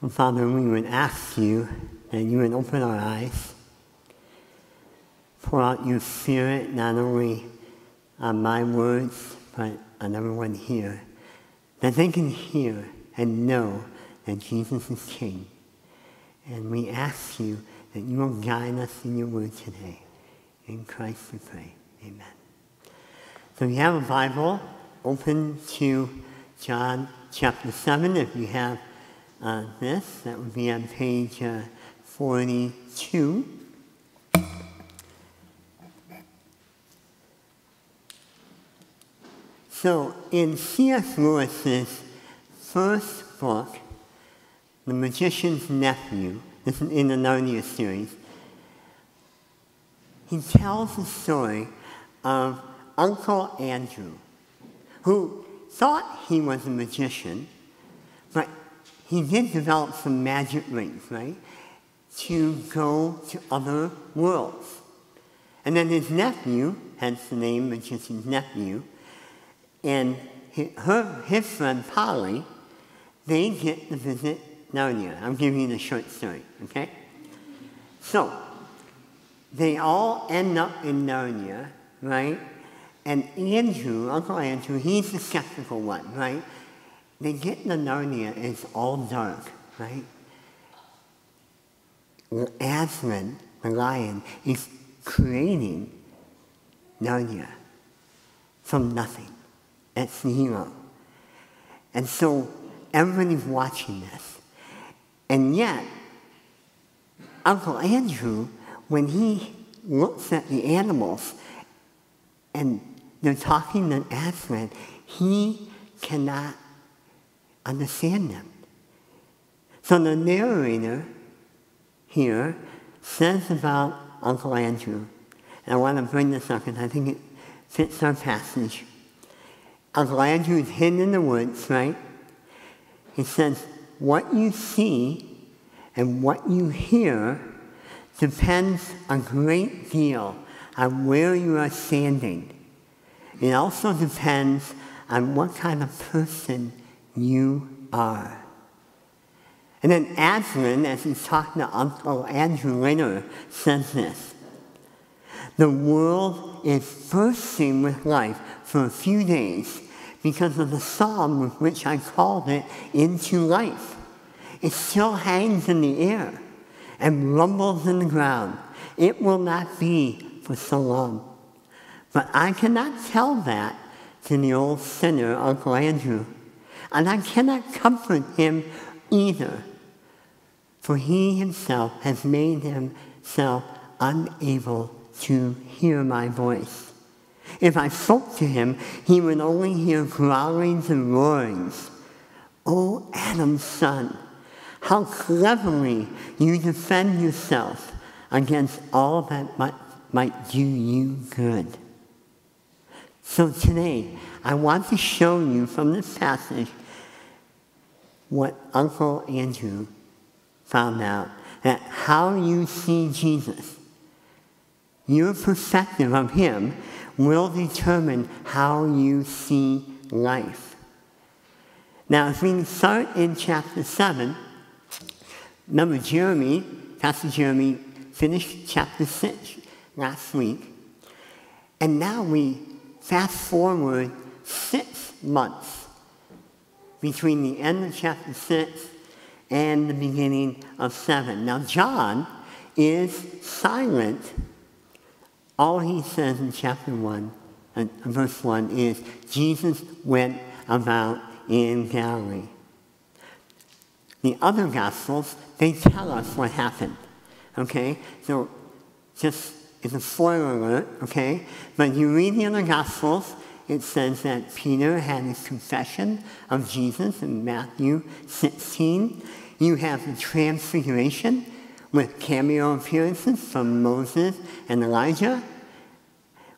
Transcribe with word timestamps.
Well, 0.00 0.08
Father, 0.08 0.48
we 0.48 0.66
would 0.66 0.86
ask 0.86 1.36
you 1.36 1.68
that 2.10 2.22
you 2.22 2.38
would 2.38 2.54
open 2.54 2.80
our 2.80 2.96
eyes, 2.96 3.52
pour 5.42 5.60
out 5.60 5.84
your 5.84 6.00
spirit 6.00 6.72
not 6.72 6.94
only 6.94 7.44
on 8.18 8.42
my 8.42 8.64
words, 8.64 9.36
but 9.54 9.72
on 10.00 10.14
everyone 10.14 10.54
here, 10.54 11.02
that 11.80 11.96
they 11.96 12.08
can 12.08 12.30
hear 12.30 12.88
and 13.18 13.46
know 13.46 13.84
that 14.24 14.38
Jesus 14.38 14.90
is 14.90 15.04
King. 15.06 15.44
And 16.46 16.70
we 16.70 16.88
ask 16.88 17.38
you 17.38 17.58
that 17.92 18.00
you 18.00 18.20
will 18.20 18.40
guide 18.40 18.76
us 18.76 19.04
in 19.04 19.18
your 19.18 19.26
word 19.26 19.54
today. 19.54 20.00
In 20.66 20.86
Christ 20.86 21.24
we 21.30 21.40
pray. 21.40 21.74
Amen. 22.06 22.26
So 23.58 23.66
you 23.66 23.76
have 23.76 24.02
a 24.02 24.06
Bible, 24.06 24.60
open 25.04 25.58
to 25.72 26.08
John 26.58 27.06
chapter 27.30 27.70
7. 27.70 28.16
If 28.16 28.34
you 28.34 28.46
have 28.46 28.78
uh, 29.42 29.64
this, 29.80 30.20
that 30.20 30.38
would 30.38 30.54
be 30.54 30.70
on 30.70 30.86
page 30.88 31.42
uh, 31.42 31.62
42. 32.04 33.58
So 39.70 40.14
in 40.30 40.58
C.S. 40.58 41.16
Lewis's 41.16 42.02
first 42.60 43.40
book, 43.40 43.78
The 44.86 44.92
Magician's 44.92 45.70
Nephew, 45.70 46.42
this 46.66 46.82
is 46.82 46.90
in 46.90 47.08
the 47.08 47.14
Narnia 47.14 47.62
series, 47.62 48.14
he 50.28 50.40
tells 50.40 50.96
the 50.96 51.04
story 51.04 51.66
of 52.22 52.60
Uncle 52.98 53.56
Andrew, 53.58 54.12
who 55.02 55.46
thought 55.70 56.26
he 56.28 56.42
was 56.42 56.66
a 56.66 56.70
magician, 56.70 57.48
he 59.10 59.22
did 59.22 59.52
develop 59.52 59.92
some 59.96 60.22
magic 60.22 60.62
rings, 60.70 61.02
right, 61.10 61.34
to 62.16 62.54
go 62.72 63.20
to 63.28 63.40
other 63.50 63.90
worlds. 64.14 64.82
And 65.64 65.76
then 65.76 65.88
his 65.88 66.10
nephew, 66.10 66.76
hence 66.98 67.26
the 67.26 67.34
name 67.34 67.70
Magician's 67.70 68.24
Nephew, 68.24 68.84
and 69.82 70.16
his, 70.52 70.68
her, 70.78 71.22
his 71.26 71.44
friend 71.44 71.84
Polly, 71.88 72.44
they 73.26 73.50
get 73.50 73.88
to 73.88 73.96
visit 73.96 74.38
Narnia. 74.72 75.20
I'm 75.20 75.34
giving 75.34 75.62
you 75.62 75.66
the 75.66 75.78
short 75.78 76.08
story, 76.08 76.42
okay? 76.62 76.88
So, 78.00 78.32
they 79.52 79.76
all 79.76 80.28
end 80.30 80.56
up 80.56 80.84
in 80.84 81.04
Narnia, 81.04 81.70
right? 82.00 82.38
And 83.04 83.28
Andrew, 83.36 84.08
Uncle 84.08 84.38
Andrew, 84.38 84.78
he's 84.78 85.10
the 85.10 85.18
skeptical 85.18 85.80
one, 85.80 86.14
right? 86.14 86.44
They 87.20 87.34
get 87.34 87.64
to 87.64 87.70
Narnia, 87.70 88.36
it's 88.36 88.64
all 88.74 88.96
dark, 88.96 89.50
right? 89.78 90.04
Aslan, 92.60 93.38
the 93.62 93.70
lion, 93.70 94.22
is 94.44 94.68
creating 95.04 95.90
Narnia 97.00 97.48
from 98.62 98.94
nothing. 98.94 99.28
It's 99.96 100.22
zero. 100.22 100.72
And 101.92 102.08
so 102.08 102.48
everybody's 102.94 103.44
watching 103.44 104.00
this. 104.00 104.38
And 105.28 105.54
yet, 105.54 105.84
Uncle 107.44 107.78
Andrew, 107.78 108.48
when 108.88 109.08
he 109.08 109.54
looks 109.84 110.32
at 110.32 110.48
the 110.48 110.64
animals 110.64 111.34
and 112.54 112.80
they're 113.22 113.34
talking 113.34 113.90
to 113.90 114.04
Aslan, 114.10 114.70
he 115.04 115.68
cannot 116.00 116.54
understand 117.70 118.30
them. 118.30 118.48
So 119.82 119.98
the 119.98 120.14
narrator 120.14 121.06
here 122.06 122.56
says 123.00 123.50
about 123.50 123.98
Uncle 124.22 124.54
Andrew, 124.54 125.06
and 125.64 125.74
I 125.74 125.76
want 125.76 125.96
to 125.96 126.02
bring 126.02 126.30
this 126.30 126.50
up 126.50 126.64
because 126.64 126.80
I 126.80 126.88
think 126.88 127.08
it 127.08 127.16
fits 127.68 128.02
our 128.02 128.14
passage. 128.14 128.84
Uncle 129.94 130.20
Andrew 130.20 130.58
is 130.58 130.68
hidden 130.68 131.00
in 131.00 131.12
the 131.12 131.20
woods, 131.20 131.70
right? 131.70 131.96
He 133.14 133.24
says, 133.24 133.66
what 133.98 134.34
you 134.34 134.52
see 134.52 135.38
and 135.96 136.22
what 136.22 136.48
you 136.48 136.68
hear 136.68 137.40
depends 138.18 138.92
a 139.08 139.18
great 139.18 139.90
deal 139.90 140.36
on 140.76 141.06
where 141.06 141.34
you 141.34 141.56
are 141.58 141.70
standing. 141.70 142.54
It 143.40 143.52
also 143.52 143.92
depends 143.92 144.74
on 145.08 145.34
what 145.34 145.54
kind 145.56 145.82
of 145.82 145.98
person 145.98 146.72
you 147.16 147.68
are. 147.92 148.44
And 149.82 149.90
then 149.90 150.06
Aslan, 150.18 150.84
as 150.84 151.04
he's 151.04 151.24
talking 151.24 151.62
to 151.62 151.68
Uncle 151.76 152.26
Andrew 152.26 152.74
later, 152.74 153.24
says 153.48 153.92
this. 153.92 154.34
The 155.56 155.70
world 155.70 156.60
is 156.64 157.08
bursting 157.10 157.82
with 157.82 158.04
life 158.04 158.38
for 158.64 158.84
a 158.84 158.90
few 158.90 159.24
days 159.24 159.80
because 160.22 160.58
of 160.58 160.70
the 160.70 160.80
psalm 160.80 161.40
with 161.40 161.60
which 161.60 161.86
I 161.86 161.96
called 161.96 162.48
it 162.48 162.64
into 162.92 163.40
life. 163.40 163.96
It 164.60 164.72
still 164.72 165.14
hangs 165.14 165.68
in 165.68 165.80
the 165.80 166.00
air 166.00 166.40
and 166.98 167.34
rumbles 167.34 167.86
in 167.86 167.98
the 167.98 168.04
ground. 168.04 168.58
It 168.96 169.22
will 169.22 169.38
not 169.38 169.80
be 169.80 170.40
for 170.42 170.54
so 170.54 170.80
long. 170.80 171.26
But 172.12 172.28
I 172.34 172.52
cannot 172.52 173.06
tell 173.06 173.36
that 173.42 173.76
to 174.24 174.36
the 174.36 174.52
old 174.52 174.80
sinner, 174.80 175.34
Uncle 175.34 175.74
Andrew. 175.74 176.26
And 176.92 177.08
I 177.08 177.18
cannot 177.18 177.72
comfort 177.72 178.24
him 178.36 178.64
either, 179.10 179.62
for 180.80 180.96
he 180.96 181.38
himself 181.38 181.92
has 182.02 182.24
made 182.24 182.62
himself 182.62 183.64
unable 184.00 184.94
to 185.20 185.54
hear 185.68 186.02
my 186.02 186.28
voice. 186.28 186.92
If 187.60 187.76
I 187.76 187.88
spoke 187.88 188.36
to 188.36 188.46
him, 188.46 188.78
he 189.06 189.20
would 189.20 189.40
only 189.40 189.74
hear 189.74 190.04
growlings 190.04 190.88
and 190.88 191.12
roarings. 191.12 191.90
Oh, 192.64 193.08
Adam's 193.12 193.64
son, 193.64 194.16
how 194.80 195.04
cleverly 195.04 196.08
you 196.38 196.58
defend 196.58 197.20
yourself 197.20 197.92
against 198.30 198.80
all 198.92 199.22
that 199.22 199.58
might, 199.58 199.74
might 200.12 200.50
do 200.50 200.60
you 200.60 201.18
good. 201.34 201.66
So 203.22 203.50
today, 203.50 204.18
I 204.42 204.54
want 204.54 204.88
to 204.88 204.96
show 204.96 205.38
you 205.38 205.66
from 205.66 205.92
this 205.92 206.18
passage 206.18 206.68
what 208.30 208.54
Uncle 208.72 209.24
Andrew 209.28 209.86
found 210.64 211.02
out 211.02 211.28
that 211.62 211.80
how 211.80 212.34
you 212.36 212.64
see 212.64 213.10
Jesus, 213.12 213.76
your 215.06 215.34
perspective 215.34 216.14
of 216.14 216.30
him, 216.30 216.76
will 217.18 217.48
determine 217.48 218.30
how 218.44 218.86
you 218.86 219.24
see 219.24 219.84
life. 220.10 220.76
Now, 222.08 222.28
as 222.28 222.40
we 222.40 222.64
start 222.64 223.14
in 223.14 223.36
chapter 223.36 223.82
7, 223.82 224.34
remember 225.68 225.98
Jeremy, 225.98 226.64
Pastor 226.98 227.28
Jeremy, 227.28 227.74
finished 228.12 228.66
chapter 228.66 229.04
6 229.04 229.56
last 229.96 230.34
week. 230.34 230.64
And 231.80 231.98
now 231.98 232.22
we 232.22 232.58
fast 233.00 233.36
forward 233.36 234.12
six 234.44 235.12
months 235.22 235.79
between 237.00 237.42
the 237.42 237.60
end 237.60 237.84
of 237.84 237.96
chapter 237.96 238.32
6 238.32 238.88
and 239.50 239.90
the 239.90 239.94
beginning 239.94 240.62
of 240.78 240.92
7. 240.92 241.44
Now, 241.44 241.60
John 241.60 242.26
is 242.76 243.26
silent. 243.42 244.32
All 245.58 245.80
he 245.80 246.02
says 246.02 246.40
in 246.40 246.52
chapter 246.52 246.94
1, 246.94 247.32
uh, 247.76 247.84
verse 248.04 248.42
1, 248.42 248.70
is 248.70 249.02
Jesus 249.30 249.82
went 250.04 250.40
about 250.68 251.20
in 251.48 251.88
Galilee. 251.88 252.48
The 254.22 254.36
other 254.40 254.66
Gospels, 254.66 255.34
they 255.58 255.72
tell 255.72 256.12
us 256.12 256.36
what 256.36 256.50
happened. 256.52 256.96
Okay? 257.56 257.98
So, 258.22 258.48
just 259.18 259.54
as 259.82 259.94
a 259.94 260.00
spoiler 260.00 260.58
alert, 260.58 260.88
okay? 261.02 261.46
But 261.76 261.94
you 261.94 262.14
read 262.14 262.34
the 262.34 262.46
other 262.46 262.62
Gospels, 262.62 263.34
it 263.70 263.82
says 263.82 264.22
that 264.22 264.52
Peter 264.56 264.98
had 264.98 265.22
his 265.22 265.46
confession 265.46 266.24
of 266.50 266.68
Jesus 266.68 267.22
in 267.22 267.44
Matthew 267.44 268.02
16. 268.26 269.22
You 269.60 269.76
have 269.76 270.04
the 270.04 270.20
transfiguration 270.20 271.46
with 271.92 272.18
cameo 272.18 272.74
appearances 272.74 273.38
from 273.38 273.80
Moses 273.80 274.36
and 274.68 274.82
Elijah. 274.82 275.40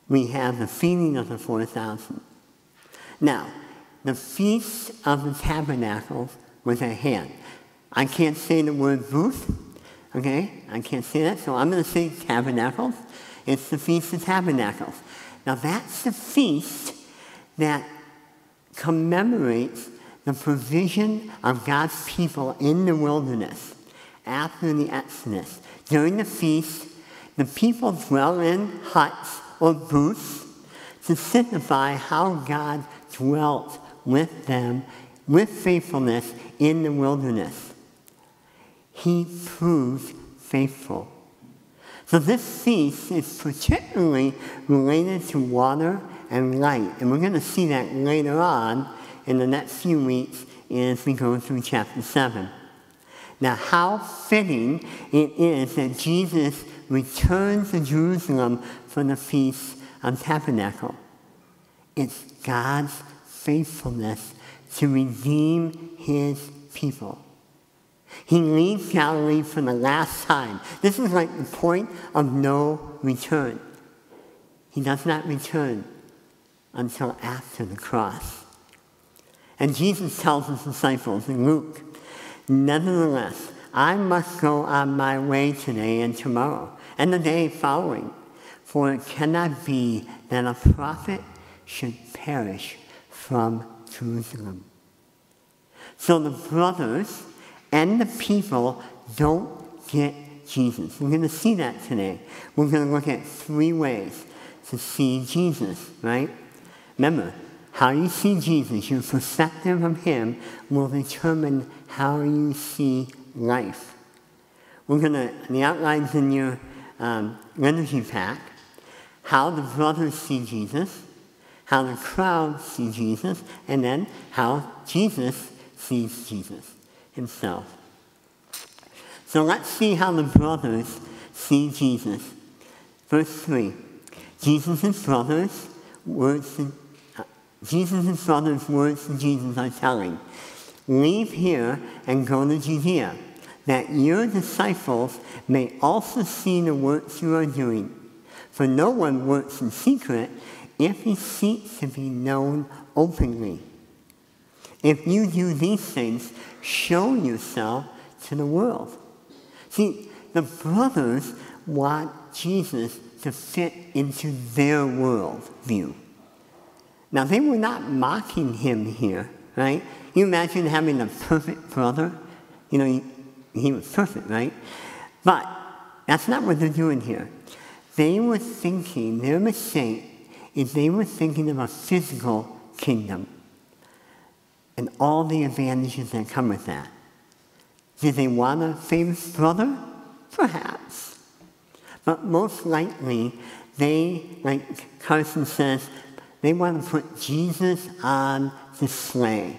We 0.09 0.29
have 0.29 0.59
the 0.59 0.67
feeding 0.67 1.19
of 1.19 1.29
the 1.29 1.37
4,000. 1.37 2.23
Now, 3.20 3.47
the 4.05 4.15
Feast 4.15 4.93
of 5.05 5.25
the 5.25 5.35
Tabernacles 5.35 6.35
was 6.65 6.81
at 6.81 6.97
hand. 6.97 7.31
I 7.93 8.06
can't 8.06 8.38
say 8.38 8.62
the 8.62 8.73
word 8.73 9.11
booth, 9.11 9.55
okay? 10.17 10.62
I 10.70 10.81
can't 10.81 11.05
say 11.05 11.25
that, 11.25 11.41
so 11.41 11.56
I'm 11.56 11.70
going 11.70 11.85
to 11.85 11.88
say 11.88 12.08
tabernacles. 12.08 12.94
It's 13.44 13.69
the 13.69 13.76
Feast 13.76 14.15
of 14.15 14.25
Tabernacles. 14.25 14.94
Now, 15.44 15.56
that's 15.56 16.05
the 16.05 16.12
feast 16.12 16.94
that 17.59 17.87
commemorates 18.77 19.89
the 20.25 20.33
provision 20.33 21.31
of 21.43 21.65
God's 21.65 22.05
people 22.07 22.57
in 22.61 22.87
the 22.87 22.97
wilderness 22.97 23.75
after 24.25 24.73
the 24.73 24.89
Exodus. 24.91 25.61
During 25.87 26.17
the 26.17 26.25
feast, 26.25 26.89
the 27.37 27.45
people 27.45 27.93
dwell 27.93 28.41
in 28.41 28.69
huts 28.83 29.41
or 29.59 29.75
booths 29.75 30.47
to 31.07 31.17
signify 31.17 31.95
how 31.95 32.35
God 32.35 32.85
dwelt 33.13 33.79
with 34.05 34.47
them 34.47 34.85
with 35.27 35.49
faithfulness 35.49 36.33
in 36.59 36.83
the 36.83 36.93
wilderness. 36.93 37.73
He 38.93 39.27
proved 39.47 40.15
faithful. 40.39 41.09
So 42.07 42.19
this 42.19 42.63
feast 42.63 43.11
is 43.11 43.41
particularly 43.41 44.35
related 44.69 45.27
to 45.29 45.39
water 45.39 46.01
and 46.32 46.58
light. 46.61 46.90
And 46.99 47.11
we're 47.11 47.19
going 47.19 47.34
to 47.34 47.40
see 47.40 47.67
that 47.69 47.94
later 47.94 48.40
on 48.40 48.88
in 49.26 49.38
the 49.38 49.46
next 49.46 49.82
few 49.82 50.05
weeks 50.05 50.44
as 50.70 51.05
we 51.05 51.12
go 51.12 51.38
through 51.38 51.61
chapter 51.61 52.00
7. 52.00 52.49
Now, 53.40 53.55
how 53.55 53.99
fitting 53.99 54.82
it 55.12 55.32
is 55.38 55.75
that 55.75 55.99
Jesus 55.99 56.64
returns 56.88 57.70
to 57.73 57.81
Jerusalem 57.81 58.62
for 58.87 59.05
the 59.05 59.17
Feast 59.17 59.79
of 60.02 60.20
Tabernacle. 60.23 60.94
It's 61.94 62.23
God's 62.44 63.02
faithfulness 63.26 64.34
to 64.76 64.88
redeem 64.88 65.96
his 65.99 66.50
people. 66.73 67.23
He 68.25 68.38
leaves 68.38 68.90
Galilee 68.90 69.43
for 69.43 69.61
the 69.61 69.75
last 69.75 70.26
time. 70.26 70.61
This 70.81 70.99
is 70.99 71.12
like 71.12 71.37
the 71.37 71.44
point 71.44 71.90
of 72.14 72.32
no 72.32 72.99
return. 73.02 73.61
He 74.70 74.81
does 74.81 75.05
not 75.05 75.26
return 75.26 75.84
until 76.73 77.17
after 77.23 77.65
the 77.65 77.77
cross. 77.77 78.45
And 79.59 79.75
Jesus 79.75 80.21
tells 80.21 80.49
his 80.49 80.65
disciples 80.65 81.29
in 81.29 81.45
Luke, 81.47 81.81
Nevertheless, 82.49 83.53
I 83.73 83.95
must 83.95 84.41
go 84.41 84.63
on 84.63 84.97
my 84.97 85.19
way 85.19 85.53
today 85.53 86.01
and 86.01 86.17
tomorrow 86.17 86.77
and 86.99 87.13
the 87.13 87.19
day 87.19 87.49
following, 87.49 88.13
for 88.65 88.93
it 88.93 89.05
cannot 89.07 89.65
be 89.65 90.09
that 90.29 90.45
a 90.45 90.55
prophet 90.73 91.21
should 91.65 91.95
perish 92.13 92.77
from 93.09 93.65
Jerusalem. 93.91 94.65
So 95.97 96.19
the 96.19 96.31
brothers 96.31 97.23
and 97.71 98.01
the 98.01 98.07
people 98.07 98.83
don't 99.17 99.89
get 99.89 100.15
Jesus. 100.47 101.01
We're 101.01 101.11
going 101.11 101.23
to 101.23 101.29
see 101.29 101.55
that 101.55 101.83
today. 101.85 102.21
We're 102.57 102.69
going 102.69 102.87
to 102.87 102.93
look 102.93 103.09
at 103.09 103.25
three 103.25 103.73
ways 103.73 104.25
to 104.69 104.79
see 104.79 105.25
Jesus, 105.25 105.91
right? 106.03 106.31
Remember, 106.99 107.33
how 107.73 107.91
you 107.91 108.09
see 108.09 108.39
Jesus, 108.39 108.91
your 108.91 109.03
perspective 109.03 109.83
of 109.83 110.03
him, 110.05 110.39
will 110.69 110.89
determine 110.89 111.71
how 111.89 112.21
you 112.21 112.53
see 112.53 113.09
life. 113.35 113.94
We're 114.87 114.99
going 114.99 115.15
to, 115.15 115.33
the 115.50 115.62
outlines 115.62 116.15
in 116.15 116.33
your 116.33 116.61
um, 116.99 117.39
liturgy 117.56 118.03
pack, 118.03 118.39
how 119.23 119.50
the 119.50 119.62
brothers 119.62 120.15
see 120.15 120.44
Jesus, 120.44 121.03
how 121.67 121.83
the 121.83 121.94
crowd 121.94 122.61
see 122.61 122.91
Jesus, 122.91 123.43
and 123.67 123.83
then 123.83 124.06
how 124.33 124.71
Jesus 124.87 125.50
sees 125.77 126.29
Jesus 126.29 126.75
himself. 127.12 127.65
So 129.27 129.43
let's 129.43 129.69
see 129.69 129.94
how 129.94 130.12
the 130.12 130.25
brothers 130.25 131.00
see 131.33 131.71
Jesus. 131.71 132.23
Verse 133.09 133.43
3 133.43 133.73
Jesus' 134.43 135.05
brothers' 135.05 135.69
uh, 136.06 136.65
Jesus' 137.64 138.25
brothers' 138.25 138.69
words 138.69 139.06
to 139.06 139.17
Jesus 139.17 139.56
are 139.56 139.70
telling, 139.70 140.19
Leave 140.88 141.32
here 141.32 141.81
and 142.06 142.26
go 142.26 142.47
to 142.47 142.59
Judea, 142.59 143.17
that 143.67 143.91
your 143.91 144.26
disciples 144.26 145.19
may 145.47 145.73
also 145.81 146.23
see 146.23 146.61
the 146.61 146.75
works 146.75 147.23
you 147.23 147.35
are 147.37 147.47
doing. 147.47 147.99
For 148.50 148.67
no 148.67 148.91
one 148.91 149.26
works 149.26 149.61
in 149.61 149.70
secret 149.70 150.31
if 150.79 151.05
he 151.05 151.14
seeks 151.14 151.79
to 151.79 151.87
be 151.87 152.09
known 152.09 152.67
openly. 152.97 153.61
If 154.82 155.06
you 155.06 155.26
do 155.26 155.55
these 155.55 155.81
things, 155.81 156.32
show 156.61 157.15
yourself 157.15 157.87
to 158.25 158.35
the 158.35 158.47
world. 158.47 158.97
See, 159.70 160.11
the 160.32 160.43
brothers 160.43 161.32
want 161.67 162.11
Jesus 162.35 162.99
to 163.23 163.31
fit 163.31 163.73
into 163.94 164.32
their 164.55 164.87
world 164.87 165.49
view. 165.62 165.94
Now, 167.12 167.25
they 167.25 167.41
were 167.41 167.59
not 167.59 167.82
mocking 167.82 168.55
him 168.55 168.87
here, 168.87 169.31
right? 169.55 169.82
You 170.14 170.25
imagine 170.25 170.67
having 170.67 171.00
a 171.00 171.06
perfect 171.06 171.70
brother? 171.70 172.12
You 172.70 172.79
know, 172.79 172.87
he, 172.87 173.05
he 173.53 173.70
was 173.70 173.87
perfect, 173.93 174.31
right? 174.31 174.53
But 175.23 175.47
that's 176.06 176.26
not 176.26 176.43
what 176.43 176.59
they're 176.59 176.70
doing 176.70 177.03
here. 177.03 177.29
They 177.97 178.19
were 178.19 178.38
thinking, 178.38 179.19
their 179.19 179.38
mistake 179.38 180.05
is 180.55 180.73
they 180.73 180.88
were 180.88 181.05
thinking 181.05 181.50
of 181.50 181.59
a 181.59 181.69
physical 181.69 182.59
kingdom 182.79 183.29
and 184.76 184.88
all 184.99 185.25
the 185.25 185.44
advantages 185.44 186.11
that 186.12 186.29
come 186.29 186.49
with 186.49 186.67
that. 186.67 186.88
Did 188.00 188.15
they 188.15 188.29
want 188.29 188.62
a 188.62 188.75
famous 188.75 189.35
brother? 189.37 189.76
Perhaps. 190.31 191.19
But 192.05 192.25
most 192.25 192.67
likely, 192.67 193.32
they, 193.76 194.26
like 194.43 194.99
Carson 194.99 195.47
says, 195.47 195.88
they 196.43 196.53
want 196.53 196.85
to 196.85 196.91
put 196.91 197.21
Jesus 197.21 197.89
on 198.03 198.53
the 198.75 198.87
display. 198.87 199.59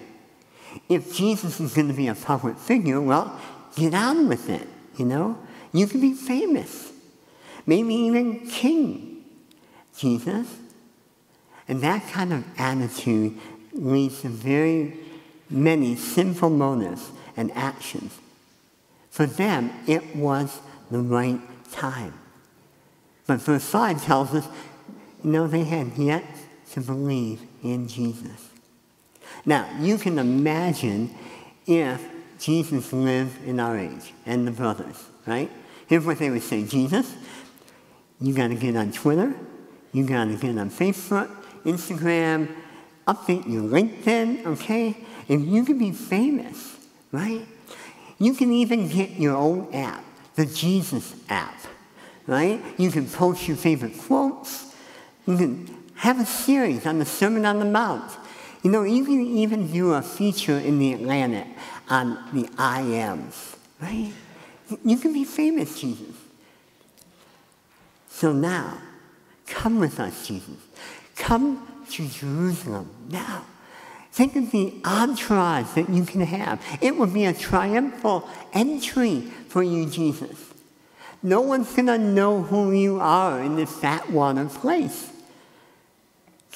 If 0.88 1.14
Jesus 1.14 1.58
is 1.60 1.74
going 1.74 1.88
to 1.88 1.94
be 1.94 2.08
a 2.08 2.14
public 2.14 2.58
figure, 2.58 3.00
well, 3.00 3.40
get 3.74 3.94
on 3.94 4.28
with 4.28 4.48
it, 4.50 4.68
you 4.96 5.06
know? 5.06 5.38
You 5.72 5.86
can 5.86 6.00
be 6.00 6.12
famous, 6.12 6.92
maybe 7.66 7.94
even 7.94 8.46
king, 8.46 9.24
Jesus. 9.96 10.46
And 11.66 11.80
that 11.80 12.06
kind 12.12 12.32
of 12.32 12.44
attitude 12.58 13.38
leads 13.72 14.20
to 14.20 14.28
very 14.28 14.96
many 15.50 15.96
sinful 15.96 16.50
motives 16.50 17.10
and 17.36 17.50
actions. 17.52 18.12
For 19.10 19.26
them, 19.26 19.70
it 19.86 20.14
was 20.14 20.60
the 20.90 20.98
right 21.00 21.40
time. 21.72 22.14
But 23.26 23.40
verse 23.40 23.64
5 23.64 24.04
tells 24.04 24.34
us, 24.34 24.46
you 25.22 25.30
know, 25.30 25.46
they 25.46 25.64
had 25.64 25.96
yet 25.96 26.24
to 26.74 26.80
believe 26.80 27.40
in 27.62 27.86
Jesus. 27.86 28.48
Now, 29.46 29.68
you 29.78 29.96
can 29.96 30.18
imagine 30.18 31.14
if 31.66 32.04
Jesus 32.40 32.92
lived 32.92 33.46
in 33.46 33.60
our 33.60 33.78
age 33.78 34.12
and 34.26 34.46
the 34.46 34.50
brothers, 34.50 35.04
right? 35.24 35.50
Here's 35.86 36.04
what 36.04 36.18
they 36.18 36.30
would 36.30 36.42
say 36.42 36.64
Jesus, 36.64 37.14
you 38.20 38.34
got 38.34 38.48
to 38.48 38.56
get 38.56 38.74
on 38.76 38.90
Twitter, 38.90 39.34
you 39.92 40.04
got 40.04 40.24
to 40.24 40.36
get 40.36 40.58
on 40.58 40.68
Facebook, 40.68 41.30
Instagram, 41.64 42.52
update 43.06 43.48
your 43.48 43.62
LinkedIn, 43.62 44.44
okay? 44.44 44.96
And 45.28 45.46
you 45.46 45.64
can 45.64 45.78
be 45.78 45.92
famous, 45.92 46.76
right? 47.12 47.46
You 48.18 48.34
can 48.34 48.52
even 48.52 48.88
get 48.88 49.10
your 49.10 49.36
own 49.36 49.72
app, 49.72 50.04
the 50.34 50.46
Jesus 50.46 51.14
app, 51.28 51.56
right? 52.26 52.60
You 52.78 52.90
can 52.90 53.06
post 53.06 53.46
your 53.46 53.56
favorite 53.56 53.96
quotes. 53.96 54.74
You 55.26 55.36
can 55.36 55.83
have 55.96 56.20
a 56.20 56.26
series 56.26 56.86
on 56.86 56.98
the 56.98 57.04
Sermon 57.04 57.46
on 57.46 57.58
the 57.58 57.64
Mount. 57.64 58.10
You 58.62 58.70
know, 58.70 58.82
you 58.82 59.04
can 59.04 59.20
even 59.20 59.70
do 59.70 59.92
a 59.92 60.02
feature 60.02 60.58
in 60.58 60.78
the 60.78 60.94
Atlantic 60.94 61.46
on 61.88 62.18
the 62.32 62.48
I 62.56 62.80
ams, 62.80 63.56
right? 63.80 64.12
You 64.84 64.96
can 64.96 65.12
be 65.12 65.24
famous, 65.24 65.78
Jesus. 65.78 66.14
So 68.08 68.32
now, 68.32 68.78
come 69.46 69.78
with 69.78 70.00
us, 70.00 70.26
Jesus. 70.26 70.56
Come 71.16 71.84
to 71.90 72.08
Jerusalem 72.08 72.90
now. 73.10 73.44
Think 74.12 74.36
of 74.36 74.52
the 74.52 74.72
entourage 74.84 75.74
that 75.74 75.90
you 75.90 76.04
can 76.04 76.20
have. 76.20 76.62
It 76.80 76.96
would 76.96 77.12
be 77.12 77.24
a 77.24 77.34
triumphal 77.34 78.28
entry 78.52 79.22
for 79.48 79.62
you, 79.62 79.86
Jesus. 79.86 80.52
No 81.22 81.40
one's 81.40 81.72
going 81.72 81.86
to 81.86 81.98
know 81.98 82.42
who 82.42 82.70
you 82.72 83.00
are 83.00 83.42
in 83.42 83.56
this 83.56 83.74
fat 83.74 84.10
water 84.10 84.44
place. 84.44 85.10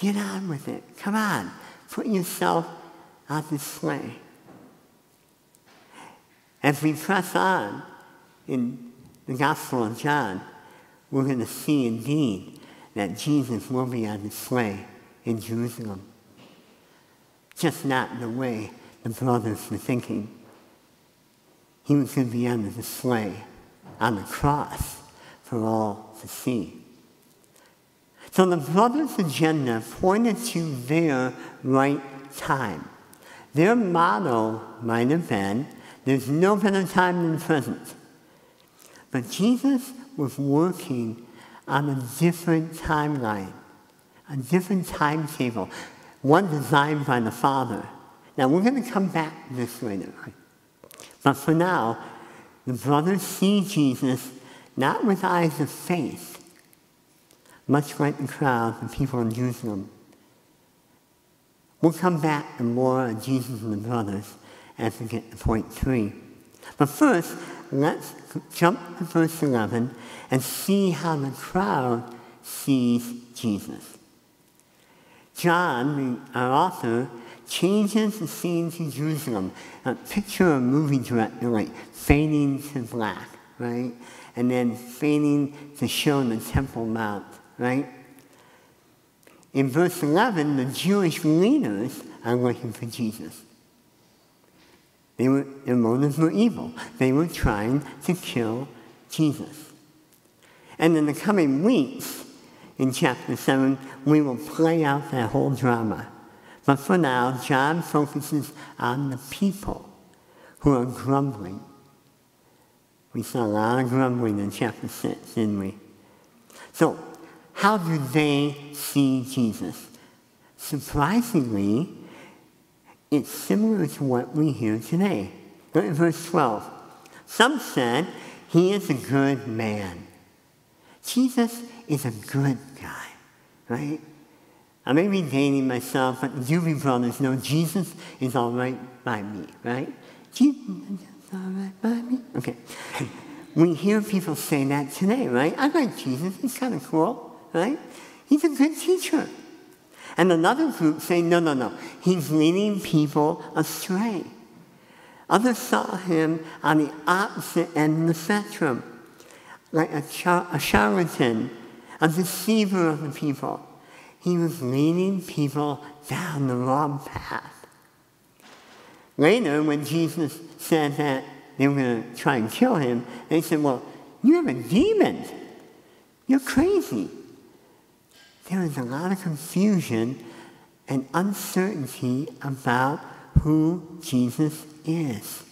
Get 0.01 0.17
on 0.17 0.49
with 0.49 0.69
it. 0.69 0.85
Come 0.99 1.17
on. 1.17 1.51
Put 1.91 2.07
yourself 2.07 2.67
on 3.29 3.45
display. 3.49 4.15
As 6.63 6.83
we 6.83 6.93
press 6.93 7.35
on 7.35 7.83
in 8.47 8.93
the 9.27 9.35
Gospel 9.35 9.85
of 9.85 9.99
John, 9.99 10.41
we're 11.11 11.25
going 11.25 11.39
to 11.41 11.47
see 11.47 11.87
indeed 11.87 12.61
that 12.95 13.17
Jesus 13.17 13.71
will 13.71 13.87
be 13.87 14.07
on 14.07 14.23
display 14.23 14.87
in 15.25 15.41
Jerusalem. 15.41 16.03
Just 17.57 17.85
not 17.85 18.13
in 18.13 18.21
the 18.21 18.31
way 18.31 18.71
the 19.03 19.11
brothers 19.11 19.71
were 19.71 19.79
thinking. 19.79 20.29
He 21.85 21.97
was 21.97 22.15
going 22.15 22.29
to 22.29 22.33
be 22.33 22.47
on 22.47 22.65
the 22.65 22.71
display 22.71 23.35
on 23.99 24.17
the 24.17 24.23
cross 24.23 24.99
for 25.43 25.65
all 25.65 26.15
to 26.21 26.29
see. 26.29 26.85
So 28.39 28.47
the 28.47 28.57
brothers' 28.57 29.19
agenda 29.19 29.83
pointed 30.01 30.37
to 30.53 30.73
their 30.87 31.33
right 31.65 32.01
time. 32.37 32.89
Their 33.53 33.75
motto 33.75 34.63
might 34.81 35.11
have 35.11 35.29
been, 35.29 35.67
there's 36.05 36.29
no 36.29 36.55
better 36.55 36.85
time 36.85 37.21
than 37.21 37.33
the 37.33 37.45
present. 37.45 37.95
But 39.11 39.29
Jesus 39.29 39.91
was 40.17 40.39
working 40.39 41.27
on 41.67 41.89
a 41.89 42.09
different 42.21 42.75
timeline, 42.75 43.53
a 44.31 44.37
different 44.37 44.87
timetable, 44.87 45.69
one 46.23 46.49
designed 46.49 47.07
by 47.07 47.19
the 47.19 47.33
Father. 47.33 47.89
Now, 48.37 48.47
we're 48.47 48.63
going 48.63 48.81
to 48.81 48.89
come 48.89 49.09
back 49.09 49.49
to 49.49 49.55
this 49.55 49.83
later. 49.83 50.13
But 51.25 51.33
for 51.33 51.55
now, 51.55 51.99
the 52.69 52.75
brothers 52.75 53.23
see 53.23 53.65
Jesus 53.65 54.31
not 54.77 55.05
with 55.05 55.25
eyes 55.25 55.59
of 55.59 55.69
faith, 55.69 56.38
much 57.69 58.01
like 58.01 58.19
the 58.19 58.27
crowd, 58.27 58.81
the 58.81 58.89
people 58.89 59.21
in 59.21 59.33
Jerusalem. 59.33 59.91
We'll 61.81 61.93
come 61.93 62.21
back 62.21 62.57
to 62.57 62.65
more 62.65 63.09
of 63.09 63.23
Jesus 63.23 63.63
and 63.63 63.73
the 63.73 63.77
brothers 63.77 64.35
as 64.79 64.99
we 64.99 65.07
get 65.07 65.31
to 65.31 65.37
point 65.37 65.73
three. 65.73 66.13
But 66.77 66.89
first, 66.89 67.37
let's 67.71 68.15
jump 68.55 68.81
to 68.99 69.05
verse 69.05 69.43
11 69.43 69.95
and 70.31 70.43
see 70.43 70.91
how 70.91 71.17
the 71.17 71.31
crowd 71.31 72.15
sees 72.43 73.13
Jesus. 73.35 73.99
John, 75.37 76.27
our 76.35 76.51
author, 76.51 77.09
changes 77.49 78.19
the 78.19 78.27
scene 78.27 78.71
to 78.73 78.91
Jerusalem. 78.91 79.53
A 79.85 79.95
picture 79.95 80.53
a 80.53 80.61
movie 80.61 80.99
director 80.99 81.49
like 81.49 81.73
fading 81.93 82.63
to 82.71 82.83
black, 82.83 83.29
right? 83.59 83.93
And 84.35 84.51
then 84.51 84.75
fading 84.75 85.75
to 85.79 85.87
show 85.87 86.23
the 86.23 86.39
Temple 86.39 86.87
Mount, 86.87 87.25
right? 87.59 87.87
In 89.53 89.69
verse 89.69 90.03
11, 90.03 90.57
the 90.57 90.65
Jewish 90.67 91.25
leaders 91.25 92.03
are 92.25 92.37
looking 92.37 92.73
for 92.73 92.87
Jesus. 92.87 93.43
They 95.17 95.29
were, 95.29 95.45
their 95.65 95.77
motives 95.77 96.17
were 96.17 96.31
evil. 96.31 96.73
They 96.99 97.13
were 97.13 97.27
trying 97.27 97.83
to 98.05 98.15
kill 98.15 98.69
Jesus. 99.11 99.73
And 100.79 100.97
in 100.97 101.07
the 101.07 101.15
coming 101.15 101.65
weeks, 101.65 102.25
in 102.79 102.93
chapter 102.93 103.35
7, 103.35 103.77
we 104.05 104.21
will 104.21 104.37
play 104.37 104.85
out 104.85 105.11
that 105.11 105.31
whole 105.31 105.51
drama. 105.51 106.07
But 106.65 106.77
for 106.77 106.97
now, 106.97 107.41
John 107.43 107.83
focuses 107.83 108.53
on 108.79 109.11
the 109.11 109.19
people 109.31 109.89
who 110.61 110.73
are 110.73 110.85
grumbling. 110.85 111.61
We 113.13 113.23
saw 113.23 113.45
a 113.45 113.49
lot 113.49 113.83
of 113.83 113.89
grumbling 113.89 114.39
in 114.39 114.53
chapter 114.53 114.87
6, 114.87 115.35
didn't 115.35 115.59
we? 115.59 115.75
So, 116.73 116.97
how 117.59 117.77
do 117.77 117.99
they 117.99 118.55
see 118.73 119.27
Jesus? 119.29 119.89
Surprisingly, 120.57 121.89
it's 123.11 123.29
similar 123.29 123.89
to 123.89 124.05
what 124.05 124.33
we 124.33 124.53
hear 124.53 124.79
today. 124.79 125.33
Look 125.75 125.85
at 125.85 125.91
verse 125.91 126.25
12. 126.27 126.63
Some 127.27 127.59
said, 127.59 128.07
He 128.47 128.73
is 128.73 128.89
a 128.91 128.95
good 128.95 129.49
man. 129.49 130.07
Jesus 131.05 131.65
is 131.89 132.05
a 132.05 132.13
good 132.13 132.59
guy, 132.81 133.07
right? 133.69 134.01
I 134.87 134.93
may 134.93 135.09
be 135.09 135.23
dating 135.23 135.67
myself, 135.67 136.21
but 136.21 136.37
the 136.37 136.41
Doobie 136.41 136.81
Brothers 136.81 137.21
know 137.21 137.35
Jesus 137.35 137.93
is 138.21 138.37
all 138.37 138.53
right 138.53 138.79
by 139.03 139.23
me, 139.23 139.49
right? 139.65 139.93
Jesus 140.33 140.65
is 140.65 141.35
all 141.35 141.41
right 141.41 141.83
by 141.83 142.03
me. 142.03 142.21
Okay. 142.37 142.55
We 143.57 143.75
hear 143.75 144.01
people 144.01 144.37
say 144.37 144.63
that 144.67 144.93
today, 144.93 145.27
right? 145.27 145.57
I 145.59 145.67
like 145.67 145.99
Jesus. 145.99 146.37
He's 146.41 146.57
kind 146.57 146.75
of 146.75 146.87
cool 146.87 147.28
right? 147.53 147.79
He's 148.27 148.45
a 148.45 148.49
good 148.49 148.77
teacher. 148.77 149.29
And 150.17 150.33
another 150.33 150.71
group 150.73 151.01
say, 151.01 151.23
no, 151.23 151.39
no, 151.39 151.55
no, 151.55 151.73
he's 152.01 152.31
leading 152.31 152.81
people 152.81 153.43
astray. 153.55 154.25
Others 155.31 155.59
saw 155.59 155.97
him 155.97 156.45
on 156.63 156.79
the 156.79 156.93
opposite 157.07 157.69
end 157.77 158.03
of 158.03 158.09
the 158.09 158.15
spectrum, 158.15 158.83
like 159.71 159.93
a, 159.93 160.03
char- 160.03 160.49
a 160.51 160.59
charlatan, 160.59 161.51
a 162.01 162.09
deceiver 162.09 162.89
of 162.89 163.03
the 163.03 163.11
people. 163.11 163.65
He 164.21 164.37
was 164.37 164.61
leading 164.63 165.23
people 165.23 165.85
down 166.09 166.49
the 166.49 166.57
wrong 166.57 167.01
path. 167.05 167.67
Later, 169.17 169.63
when 169.63 169.85
Jesus 169.85 170.39
said 170.59 170.97
that 170.97 171.25
they 171.59 171.69
were 171.69 171.75
going 171.75 172.11
to 172.11 172.17
try 172.17 172.37
and 172.37 172.51
kill 172.51 172.77
him, 172.77 173.07
they 173.29 173.41
said, 173.41 173.63
Well, 173.63 173.83
you 174.23 174.35
have 174.35 174.49
a 174.49 174.55
demon. 174.55 175.25
You're 176.27 176.41
crazy 176.41 177.11
there 178.49 178.63
is 178.63 178.79
a 178.79 178.83
lot 178.83 179.13
of 179.13 179.23
confusion 179.23 180.25
and 180.89 181.07
uncertainty 181.13 182.29
about 182.43 183.01
who 183.41 183.99
Jesus 184.03 184.65
is. 184.87 185.45